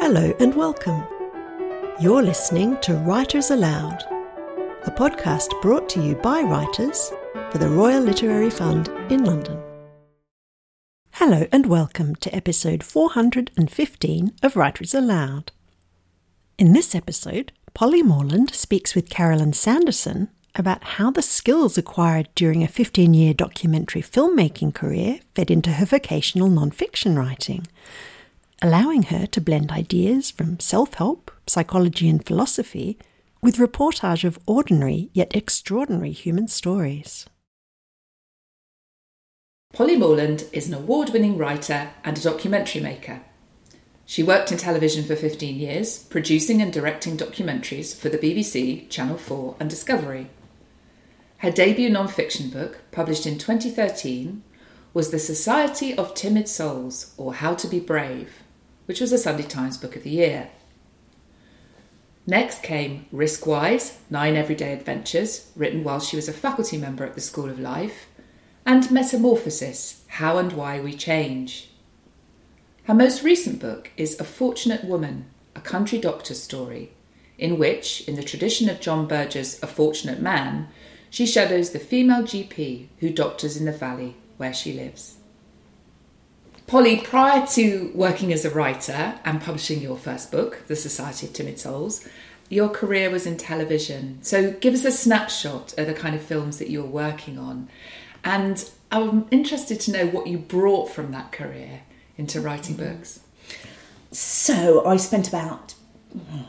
Hello 0.00 0.32
and 0.38 0.54
welcome. 0.54 1.02
You're 2.00 2.22
listening 2.22 2.78
to 2.82 2.94
Writers 2.94 3.50
Aloud, 3.50 4.04
a 4.84 4.90
podcast 4.92 5.60
brought 5.60 5.88
to 5.90 6.00
you 6.00 6.14
by 6.14 6.40
writers 6.40 7.12
for 7.50 7.58
the 7.58 7.68
Royal 7.68 8.00
Literary 8.00 8.48
Fund 8.48 8.88
in 9.10 9.24
London. 9.24 9.60
Hello 11.10 11.48
and 11.50 11.66
welcome 11.66 12.14
to 12.14 12.34
episode 12.34 12.84
415 12.84 14.32
of 14.40 14.56
Writers 14.56 14.94
Aloud. 14.94 15.50
In 16.58 16.72
this 16.72 16.94
episode, 16.94 17.52
Polly 17.74 18.02
Morland 18.02 18.54
speaks 18.54 18.94
with 18.94 19.10
Caroline 19.10 19.52
Sanderson 19.52 20.30
about 20.54 20.84
how 20.84 21.10
the 21.10 21.22
skills 21.22 21.76
acquired 21.76 22.28
during 22.36 22.62
a 22.62 22.68
15 22.68 23.12
year 23.14 23.34
documentary 23.34 24.02
filmmaking 24.02 24.72
career 24.72 25.18
fed 25.34 25.50
into 25.50 25.72
her 25.72 25.84
vocational 25.84 26.48
non 26.48 26.70
fiction 26.70 27.18
writing 27.18 27.66
allowing 28.60 29.04
her 29.04 29.26
to 29.26 29.40
blend 29.40 29.70
ideas 29.70 30.30
from 30.30 30.60
self 30.60 30.94
help, 30.94 31.30
psychology, 31.46 32.08
and 32.08 32.24
philosophy 32.24 32.98
with 33.40 33.56
reportage 33.56 34.24
of 34.24 34.38
ordinary 34.46 35.10
yet 35.12 35.34
extraordinary 35.34 36.12
human 36.12 36.48
stories. 36.48 37.26
Polly 39.72 39.96
Morland 39.96 40.44
is 40.52 40.66
an 40.66 40.74
award 40.74 41.10
winning 41.10 41.36
writer 41.36 41.90
and 42.02 42.18
a 42.18 42.22
documentary 42.22 42.80
maker. 42.80 43.20
She 44.06 44.22
worked 44.22 44.50
in 44.50 44.56
television 44.56 45.04
for 45.04 45.14
15 45.14 45.58
years, 45.58 45.98
producing 45.98 46.62
and 46.62 46.72
directing 46.72 47.16
documentaries 47.18 47.94
for 47.94 48.08
the 48.08 48.16
BBC, 48.16 48.88
Channel 48.88 49.18
4, 49.18 49.56
and 49.60 49.68
Discovery. 49.68 50.30
Her 51.38 51.50
debut 51.50 51.90
non 51.90 52.08
fiction 52.08 52.48
book, 52.48 52.80
published 52.90 53.26
in 53.26 53.36
2013, 53.36 54.42
was 54.94 55.10
The 55.10 55.18
Society 55.18 55.94
of 55.94 56.14
Timid 56.14 56.48
Souls, 56.48 57.14
or 57.18 57.34
How 57.34 57.54
to 57.54 57.68
Be 57.68 57.78
Brave, 57.78 58.42
which 58.88 59.02
was 59.02 59.10
the 59.10 59.18
Sunday 59.18 59.42
Times 59.42 59.76
Book 59.76 59.96
of 59.96 60.02
the 60.02 60.08
Year. 60.08 60.48
Next 62.26 62.62
came 62.62 63.04
Riskwise 63.12 63.98
Nine 64.08 64.34
Everyday 64.34 64.72
Adventures, 64.72 65.52
written 65.54 65.84
while 65.84 66.00
she 66.00 66.16
was 66.16 66.26
a 66.26 66.32
faculty 66.32 66.78
member 66.78 67.04
at 67.04 67.14
the 67.14 67.20
School 67.20 67.50
of 67.50 67.60
Life, 67.60 68.06
and 68.64 68.90
Metamorphosis 68.90 70.04
How 70.06 70.38
and 70.38 70.54
Why 70.54 70.80
We 70.80 70.94
Change. 70.94 71.68
Her 72.84 72.94
most 72.94 73.22
recent 73.22 73.60
book 73.60 73.90
is 73.98 74.18
A 74.18 74.24
Fortunate 74.24 74.84
Woman, 74.84 75.26
a 75.54 75.60
country 75.60 75.98
doctor's 75.98 76.42
story, 76.42 76.92
in 77.36 77.58
which, 77.58 78.08
in 78.08 78.16
the 78.16 78.22
tradition 78.22 78.70
of 78.70 78.80
John 78.80 79.06
Berger's 79.06 79.62
A 79.62 79.66
Fortunate 79.66 80.22
Man, 80.22 80.68
she 81.10 81.26
shadows 81.26 81.70
the 81.70 81.78
female 81.78 82.22
GP 82.22 82.86
who 83.00 83.10
doctors 83.10 83.58
in 83.58 83.66
the 83.66 83.72
valley 83.72 84.16
where 84.38 84.54
she 84.54 84.72
lives. 84.72 85.17
Polly, 86.68 86.98
prior 86.98 87.46
to 87.46 87.90
working 87.94 88.30
as 88.30 88.44
a 88.44 88.50
writer 88.50 89.18
and 89.24 89.40
publishing 89.40 89.80
your 89.80 89.96
first 89.96 90.30
book, 90.30 90.66
The 90.66 90.76
Society 90.76 91.26
of 91.26 91.32
Timid 91.32 91.58
Souls, 91.58 92.06
your 92.50 92.68
career 92.68 93.08
was 93.08 93.24
in 93.26 93.38
television. 93.38 94.22
So 94.22 94.52
give 94.52 94.74
us 94.74 94.84
a 94.84 94.92
snapshot 94.92 95.72
of 95.78 95.86
the 95.86 95.94
kind 95.94 96.14
of 96.14 96.20
films 96.20 96.58
that 96.58 96.68
you're 96.68 96.84
working 96.84 97.38
on. 97.38 97.70
And 98.22 98.70
I'm 98.92 99.26
interested 99.30 99.80
to 99.80 99.92
know 99.92 100.06
what 100.08 100.26
you 100.26 100.36
brought 100.36 100.90
from 100.90 101.10
that 101.12 101.32
career 101.32 101.84
into 102.18 102.38
writing 102.38 102.76
mm-hmm. 102.76 102.96
books. 102.96 103.20
So 104.12 104.84
I 104.84 104.98
spent 104.98 105.26
about 105.26 105.74
hmm, 106.12 106.42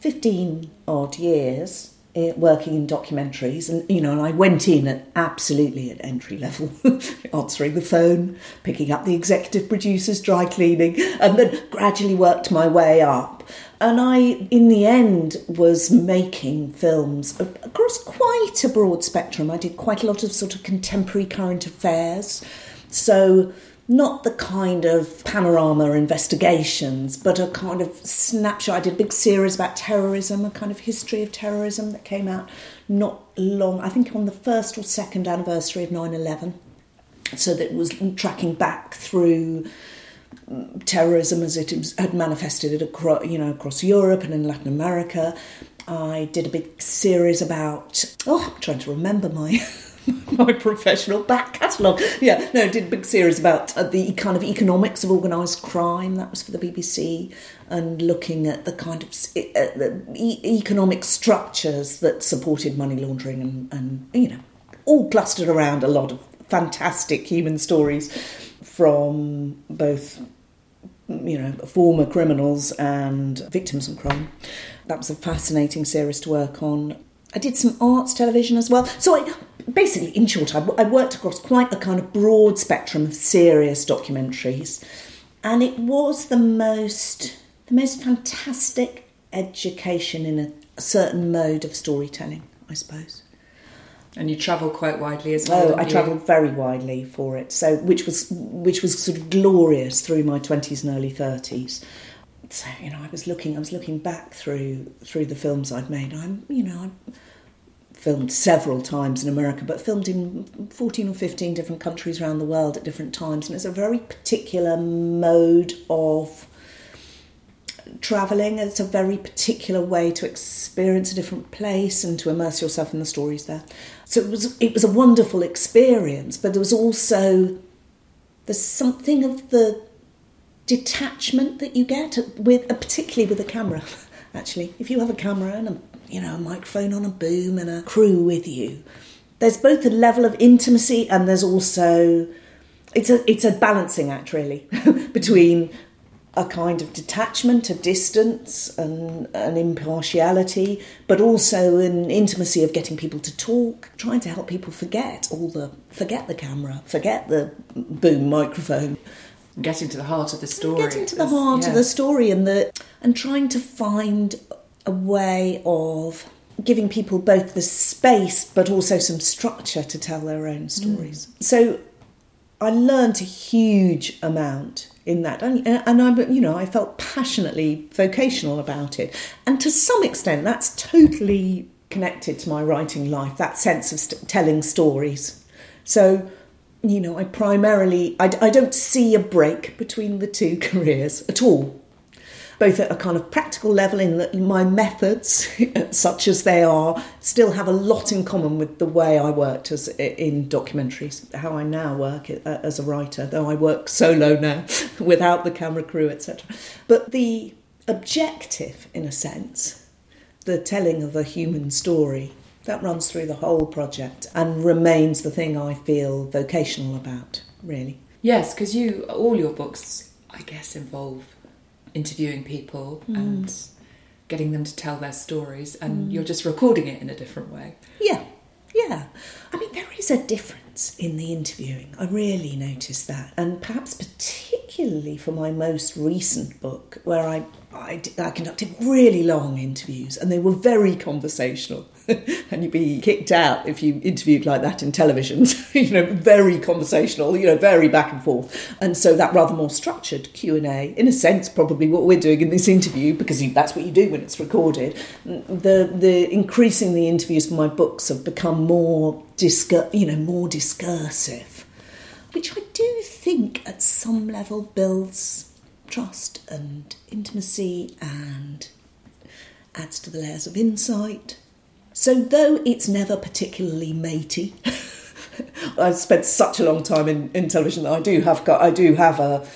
15 0.00 0.68
odd 0.88 1.16
years 1.16 1.89
Eh, 2.16 2.32
working 2.36 2.74
in 2.74 2.88
documentaries 2.88 3.68
and 3.68 3.88
you 3.88 4.00
know 4.00 4.10
and 4.10 4.20
I 4.20 4.32
went 4.32 4.66
in 4.66 4.88
at 4.88 5.06
absolutely 5.14 5.92
at 5.92 6.04
entry 6.04 6.36
level 6.36 6.72
answering 7.32 7.74
the 7.74 7.80
phone 7.80 8.36
picking 8.64 8.90
up 8.90 9.04
the 9.04 9.14
executive 9.14 9.68
producers 9.68 10.20
dry 10.20 10.44
cleaning 10.44 11.00
and 11.20 11.38
then 11.38 11.62
gradually 11.70 12.16
worked 12.16 12.50
my 12.50 12.66
way 12.66 13.00
up. 13.00 13.48
And 13.80 14.00
I 14.00 14.18
in 14.50 14.66
the 14.66 14.86
end 14.86 15.36
was 15.46 15.92
making 15.92 16.72
films 16.72 17.38
across 17.38 18.02
quite 18.02 18.64
a 18.64 18.68
broad 18.68 19.04
spectrum. 19.04 19.48
I 19.48 19.56
did 19.56 19.76
quite 19.76 20.02
a 20.02 20.08
lot 20.08 20.24
of 20.24 20.32
sort 20.32 20.56
of 20.56 20.64
contemporary 20.64 21.26
current 21.26 21.64
affairs. 21.64 22.44
So 22.88 23.52
not 23.90 24.22
the 24.22 24.30
kind 24.30 24.84
of 24.84 25.24
panorama 25.24 25.90
investigations, 25.90 27.16
but 27.16 27.40
a 27.40 27.48
kind 27.48 27.80
of 27.80 27.92
snapshot. 28.06 28.76
I 28.76 28.80
did 28.80 28.92
a 28.92 28.96
big 28.96 29.12
series 29.12 29.56
about 29.56 29.74
terrorism, 29.74 30.44
a 30.44 30.50
kind 30.50 30.70
of 30.70 30.78
history 30.78 31.24
of 31.24 31.32
terrorism 31.32 31.90
that 31.90 32.04
came 32.04 32.28
out 32.28 32.48
not 32.88 33.20
long, 33.36 33.80
I 33.80 33.88
think 33.88 34.14
on 34.14 34.26
the 34.26 34.32
first 34.32 34.78
or 34.78 34.84
second 34.84 35.26
anniversary 35.26 35.82
of 35.82 35.90
9 35.90 36.14
11. 36.14 36.54
So 37.34 37.52
that 37.54 37.74
was 37.74 37.92
tracking 38.14 38.54
back 38.54 38.94
through 38.94 39.66
mm, 40.48 40.84
terrorism 40.84 41.42
as 41.42 41.56
it 41.56 41.74
had 41.98 42.14
manifested 42.14 42.80
across, 42.80 43.26
you 43.26 43.38
know, 43.38 43.50
across 43.50 43.82
Europe 43.82 44.22
and 44.22 44.32
in 44.32 44.44
Latin 44.44 44.68
America. 44.68 45.36
I 45.88 46.28
did 46.32 46.46
a 46.46 46.50
big 46.50 46.80
series 46.80 47.42
about, 47.42 48.04
oh, 48.24 48.52
I'm 48.54 48.60
trying 48.60 48.78
to 48.78 48.90
remember 48.92 49.28
my. 49.28 49.58
my 50.32 50.52
professional 50.52 51.22
back 51.22 51.54
catalogue. 51.54 52.00
Yeah, 52.20 52.48
no, 52.54 52.68
did 52.68 52.84
a 52.84 52.90
big 52.90 53.04
series 53.04 53.38
about 53.38 53.76
uh, 53.76 53.82
the 53.82 54.12
kind 54.12 54.36
of 54.36 54.42
economics 54.42 55.04
of 55.04 55.10
organised 55.10 55.62
crime. 55.62 56.16
That 56.16 56.30
was 56.30 56.42
for 56.42 56.52
the 56.52 56.58
BBC, 56.58 57.32
and 57.68 58.00
looking 58.00 58.46
at 58.46 58.64
the 58.64 58.72
kind 58.72 59.02
of 59.02 59.08
uh, 59.08 59.76
the 59.76 60.02
e- 60.14 60.40
economic 60.44 61.04
structures 61.04 62.00
that 62.00 62.22
supported 62.22 62.78
money 62.78 62.96
laundering, 62.96 63.40
and, 63.40 63.72
and 63.72 64.08
you 64.12 64.28
know, 64.28 64.40
all 64.84 65.10
clustered 65.10 65.48
around 65.48 65.82
a 65.84 65.88
lot 65.88 66.12
of 66.12 66.20
fantastic 66.48 67.26
human 67.26 67.58
stories 67.58 68.10
from 68.62 69.62
both 69.70 70.20
you 71.08 71.38
know 71.38 71.52
former 71.66 72.06
criminals 72.06 72.72
and 72.72 73.40
victims 73.50 73.88
of 73.88 73.98
crime. 73.98 74.30
That 74.86 74.98
was 74.98 75.10
a 75.10 75.14
fascinating 75.14 75.84
series 75.84 76.20
to 76.20 76.30
work 76.30 76.62
on. 76.62 76.96
I 77.34 77.38
did 77.38 77.56
some 77.56 77.76
arts 77.80 78.14
television 78.14 78.56
as 78.56 78.68
well. 78.68 78.86
So 78.86 79.14
I 79.14 79.32
basically, 79.72 80.10
in 80.10 80.26
short, 80.26 80.54
I, 80.54 80.60
I 80.78 80.84
worked 80.84 81.14
across 81.14 81.38
quite 81.38 81.72
a 81.72 81.76
kind 81.76 81.98
of 81.98 82.12
broad 82.12 82.58
spectrum 82.58 83.04
of 83.06 83.14
serious 83.14 83.84
documentaries, 83.84 84.84
and 85.42 85.62
it 85.62 85.78
was 85.78 86.26
the 86.26 86.36
most 86.36 87.36
the 87.66 87.74
most 87.74 88.02
fantastic 88.02 89.08
education 89.32 90.26
in 90.26 90.38
a, 90.38 90.52
a 90.76 90.80
certain 90.80 91.30
mode 91.30 91.64
of 91.64 91.74
storytelling, 91.74 92.42
I 92.68 92.74
suppose. 92.74 93.22
And 94.16 94.28
you 94.28 94.36
travel 94.36 94.70
quite 94.70 94.98
widely 94.98 95.34
as 95.34 95.48
well. 95.48 95.72
Oh, 95.72 95.76
I 95.76 95.84
travelled 95.84 96.26
very 96.26 96.50
widely 96.50 97.04
for 97.04 97.36
it. 97.36 97.52
So, 97.52 97.76
which 97.76 98.06
was 98.06 98.26
which 98.30 98.82
was 98.82 99.00
sort 99.00 99.16
of 99.16 99.30
glorious 99.30 100.00
through 100.00 100.24
my 100.24 100.40
twenties 100.40 100.82
and 100.82 100.96
early 100.96 101.10
thirties. 101.10 101.84
So, 102.48 102.68
you 102.82 102.90
know, 102.90 102.98
I 103.00 103.08
was 103.12 103.28
looking, 103.28 103.54
I 103.54 103.60
was 103.60 103.70
looking 103.70 103.98
back 103.98 104.34
through 104.34 104.92
through 105.04 105.26
the 105.26 105.36
films 105.36 105.70
I'd 105.70 105.88
made. 105.88 106.12
I'm, 106.12 106.44
you 106.48 106.64
know, 106.64 106.80
I'm 106.80 107.14
filmed 108.00 108.32
several 108.32 108.80
times 108.80 109.22
in 109.22 109.28
America, 109.28 109.62
but 109.62 109.78
filmed 109.78 110.08
in 110.08 110.44
14 110.70 111.10
or 111.10 111.14
15 111.14 111.52
different 111.52 111.82
countries 111.82 112.18
around 112.18 112.38
the 112.38 112.46
world 112.46 112.78
at 112.78 112.82
different 112.82 113.12
times. 113.12 113.46
And 113.46 113.54
it's 113.54 113.66
a 113.66 113.70
very 113.70 113.98
particular 113.98 114.78
mode 114.78 115.74
of 115.90 116.46
travelling. 118.00 118.58
It's 118.58 118.80
a 118.80 118.84
very 118.84 119.18
particular 119.18 119.82
way 119.82 120.12
to 120.12 120.26
experience 120.26 121.12
a 121.12 121.14
different 121.14 121.50
place 121.50 122.02
and 122.02 122.18
to 122.20 122.30
immerse 122.30 122.62
yourself 122.62 122.94
in 122.94 123.00
the 123.00 123.04
stories 123.04 123.44
there. 123.44 123.64
So 124.06 124.20
it 124.22 124.30
was 124.30 124.58
it 124.60 124.72
was 124.72 124.82
a 124.82 124.90
wonderful 124.90 125.42
experience, 125.42 126.38
but 126.38 126.54
there 126.54 126.60
was 126.60 126.72
also 126.72 127.58
there's 128.46 128.62
something 128.62 129.24
of 129.24 129.50
the 129.50 129.82
detachment 130.64 131.58
that 131.58 131.76
you 131.76 131.84
get 131.84 132.18
with 132.38 132.66
particularly 132.68 133.28
with 133.28 133.40
a 133.40 133.44
camera 133.44 133.82
actually 134.34 134.72
if 134.78 134.88
you 134.88 135.00
have 135.00 135.10
a 135.10 135.14
camera 135.14 135.52
and 135.52 135.66
a 135.66 135.89
you 136.10 136.20
know, 136.20 136.34
a 136.34 136.38
microphone 136.38 136.92
on 136.92 137.04
a 137.04 137.08
boom 137.08 137.58
and 137.58 137.70
a 137.70 137.82
crew 137.82 138.22
with 138.22 138.46
you. 138.46 138.82
There's 139.38 139.56
both 139.56 139.86
a 139.86 139.90
level 139.90 140.24
of 140.24 140.36
intimacy 140.38 141.08
and 141.08 141.26
there's 141.26 141.42
also 141.42 142.26
it's 142.94 143.08
a 143.08 143.30
it's 143.30 143.44
a 143.44 143.52
balancing 143.52 144.10
act 144.10 144.32
really 144.32 144.66
between 145.12 145.70
a 146.34 146.44
kind 146.44 146.80
of 146.80 146.92
detachment, 146.92 147.68
a 147.70 147.74
distance, 147.74 148.76
and 148.78 149.26
an 149.34 149.56
impartiality, 149.56 150.82
but 151.08 151.20
also 151.20 151.78
an 151.78 152.08
intimacy 152.08 152.62
of 152.62 152.72
getting 152.72 152.96
people 152.96 153.18
to 153.18 153.36
talk, 153.36 153.90
trying 153.96 154.20
to 154.20 154.28
help 154.28 154.46
people 154.46 154.72
forget 154.72 155.28
all 155.30 155.48
the 155.48 155.70
forget 155.90 156.28
the 156.28 156.34
camera, 156.34 156.82
forget 156.84 157.28
the 157.28 157.52
boom 157.74 158.28
microphone. 158.28 158.96
Getting 159.60 159.88
to 159.88 159.96
the 159.96 160.04
heart 160.04 160.32
of 160.32 160.40
the 160.40 160.46
story. 160.46 160.80
Getting 160.80 161.06
to 161.06 161.16
the 161.16 161.26
heart 161.26 161.62
yeah. 161.62 161.70
of 161.70 161.74
the 161.74 161.84
story 161.84 162.30
and 162.30 162.46
the 162.46 162.72
and 163.02 163.16
trying 163.16 163.48
to 163.48 163.58
find 163.58 164.36
a 164.86 164.90
way 164.90 165.62
of 165.64 166.28
giving 166.64 166.88
people 166.88 167.18
both 167.18 167.54
the 167.54 167.62
space 167.62 168.44
but 168.44 168.70
also 168.70 168.98
some 168.98 169.20
structure 169.20 169.82
to 169.82 169.98
tell 169.98 170.20
their 170.20 170.46
own 170.46 170.68
stories. 170.68 171.26
Mm. 171.26 171.42
So 171.42 171.80
I 172.60 172.70
learned 172.70 173.20
a 173.20 173.24
huge 173.24 174.18
amount 174.22 174.90
in 175.06 175.22
that, 175.22 175.42
and, 175.42 175.66
and 175.66 176.02
I, 176.02 176.14
you 176.24 176.42
know, 176.42 176.56
I 176.56 176.66
felt 176.66 176.98
passionately 176.98 177.88
vocational 177.92 178.60
about 178.60 179.00
it, 179.00 179.16
and 179.46 179.58
to 179.62 179.70
some 179.70 180.04
extent, 180.04 180.44
that's 180.44 180.76
totally 180.76 181.70
connected 181.88 182.38
to 182.40 182.48
my 182.50 182.62
writing 182.62 183.10
life. 183.10 183.38
That 183.38 183.56
sense 183.56 183.92
of 183.92 183.98
st- 183.98 184.28
telling 184.28 184.60
stories. 184.60 185.42
So, 185.84 186.30
you 186.82 187.00
know, 187.00 187.16
I 187.16 187.24
primarily 187.24 188.14
I, 188.20 188.30
I 188.42 188.50
don't 188.50 188.74
see 188.74 189.14
a 189.14 189.18
break 189.18 189.78
between 189.78 190.18
the 190.18 190.26
two 190.26 190.56
careers 190.60 191.22
at 191.28 191.42
all. 191.42 191.79
Both 192.60 192.78
at 192.78 192.92
a 192.92 192.94
kind 192.94 193.16
of 193.16 193.30
practical 193.30 193.72
level 193.72 193.98
in 193.98 194.18
that 194.18 194.34
my 194.34 194.62
methods, 194.62 195.48
such 195.90 196.28
as 196.28 196.44
they 196.44 196.62
are, 196.62 197.02
still 197.18 197.52
have 197.52 197.66
a 197.66 197.72
lot 197.72 198.12
in 198.12 198.22
common 198.22 198.58
with 198.58 198.78
the 198.78 198.84
way 198.86 199.18
I 199.18 199.30
worked 199.30 199.72
as 199.72 199.88
in 199.88 200.46
documentaries, 200.46 201.34
how 201.34 201.56
I 201.56 201.62
now 201.62 201.96
work 201.96 202.28
uh, 202.28 202.36
as 202.62 202.78
a 202.78 202.82
writer, 202.82 203.24
though 203.24 203.48
I 203.48 203.54
work 203.54 203.88
solo 203.88 204.38
now 204.38 204.66
without 205.00 205.42
the 205.42 205.50
camera 205.50 205.82
crew, 205.82 206.10
etc. 206.10 206.46
But 206.86 207.12
the 207.12 207.54
objective, 207.88 208.88
in 208.92 209.06
a 209.06 209.12
sense, 209.12 209.86
the 210.44 210.60
telling 210.60 211.02
of 211.02 211.16
a 211.16 211.22
human 211.22 211.70
story, 211.70 212.32
that 212.64 212.82
runs 212.82 213.10
through 213.10 213.24
the 213.24 213.36
whole 213.36 213.64
project 213.64 214.26
and 214.34 214.62
remains 214.62 215.22
the 215.22 215.30
thing 215.30 215.56
I 215.56 215.72
feel 215.72 216.26
vocational 216.26 216.94
about, 216.94 217.42
really. 217.62 217.98
Yes, 218.20 218.52
because 218.52 218.76
you, 218.76 219.04
all 219.08 219.34
your 219.34 219.54
books, 219.54 220.12
I 220.28 220.42
guess, 220.42 220.76
involve 220.76 221.24
interviewing 221.94 222.44
people 222.44 223.02
mm. 223.08 223.16
and 223.16 223.54
getting 224.28 224.52
them 224.52 224.64
to 224.64 224.74
tell 224.74 224.96
their 224.96 225.12
stories, 225.12 225.74
and 225.76 226.08
mm. 226.08 226.12
you're 226.12 226.24
just 226.24 226.44
recording 226.44 226.86
it 226.86 227.02
in 227.02 227.10
a 227.10 227.16
different 227.16 227.52
way. 227.52 227.76
Yeah, 228.00 228.24
yeah. 228.74 229.06
I 229.52 229.58
mean, 229.58 229.72
there 229.72 229.88
is 229.98 230.10
a 230.10 230.22
difference 230.22 230.96
in 230.98 231.16
the 231.16 231.32
interviewing. 231.32 231.94
I 231.98 232.06
really 232.06 232.56
noticed 232.56 233.08
that, 233.08 233.34
and 233.36 233.60
perhaps 233.60 233.94
particularly 233.94 235.16
for 235.16 235.32
my 235.32 235.50
most 235.50 235.96
recent 235.96 236.60
book, 236.60 236.98
where 237.04 237.26
I 237.26 237.44
I, 237.72 238.02
I 238.18 238.30
conducted 238.30 238.74
really 238.80 239.22
long 239.22 239.58
interviews, 239.58 240.16
and 240.16 240.30
they 240.30 240.38
were 240.38 240.52
very 240.52 240.96
conversational. 240.96 241.88
and 242.50 242.62
you'd 242.62 242.72
be 242.72 243.00
kicked 243.00 243.30
out 243.30 243.66
if 243.68 243.82
you 243.82 244.00
interviewed 244.02 244.46
like 244.46 244.62
that 244.62 244.82
in 244.82 244.92
television. 244.92 245.46
you 245.72 245.90
know, 245.90 246.06
very 246.06 246.58
conversational. 246.58 247.36
You 247.36 247.46
know, 247.48 247.56
very 247.56 247.88
back 247.88 248.12
and 248.12 248.22
forth. 248.22 248.74
And 248.80 248.96
so 248.96 249.16
that 249.16 249.32
rather 249.34 249.54
more 249.54 249.70
structured 249.70 250.32
Q 250.32 250.56
and 250.56 250.66
A, 250.66 250.94
in 250.96 251.06
a 251.08 251.12
sense, 251.12 251.48
probably 251.48 251.88
what 251.88 252.02
we're 252.02 252.20
doing 252.20 252.40
in 252.40 252.50
this 252.50 252.68
interview, 252.68 253.14
because 253.14 253.40
that's 253.52 253.74
what 253.74 253.84
you 253.84 253.92
do 253.92 254.10
when 254.10 254.22
it's 254.22 254.40
recorded. 254.40 254.96
The 255.24 255.90
the 255.94 256.32
increasing 256.32 256.94
the 256.94 257.08
interviews 257.08 257.46
for 257.46 257.54
my 257.54 257.68
books 257.68 258.08
have 258.08 258.24
become 258.24 258.64
more 258.64 259.22
discur- 259.36 259.92
you 259.92 260.06
know, 260.06 260.16
more 260.16 260.48
discursive, 260.48 261.64
which 262.32 262.56
I 262.56 262.62
do 262.72 263.02
think 263.02 263.66
at 263.66 263.82
some 263.82 264.28
level 264.28 264.62
builds 264.62 265.50
trust 265.86 266.40
and 266.50 266.94
intimacy 267.10 267.96
and 268.00 268.68
adds 269.74 269.98
to 270.00 270.10
the 270.10 270.18
layers 270.18 270.46
of 270.46 270.56
insight 270.56 271.38
so, 272.00 272.14
though 272.14 272.62
it's 272.64 272.88
never 272.88 273.14
particularly 273.14 273.92
matey, 273.92 274.54
I've 275.78 275.96
spent 275.96 276.24
such 276.24 276.58
a 276.58 276.64
long 276.64 276.82
time 276.82 277.08
in, 277.08 277.30
in 277.34 277.48
television 277.48 277.82
that 277.82 277.92
I 277.92 278.00
do 278.00 278.22
have 278.22 278.42
got, 278.46 278.62
I 278.62 278.70
do 278.70 278.94
have 278.94 279.20
a 279.20 279.46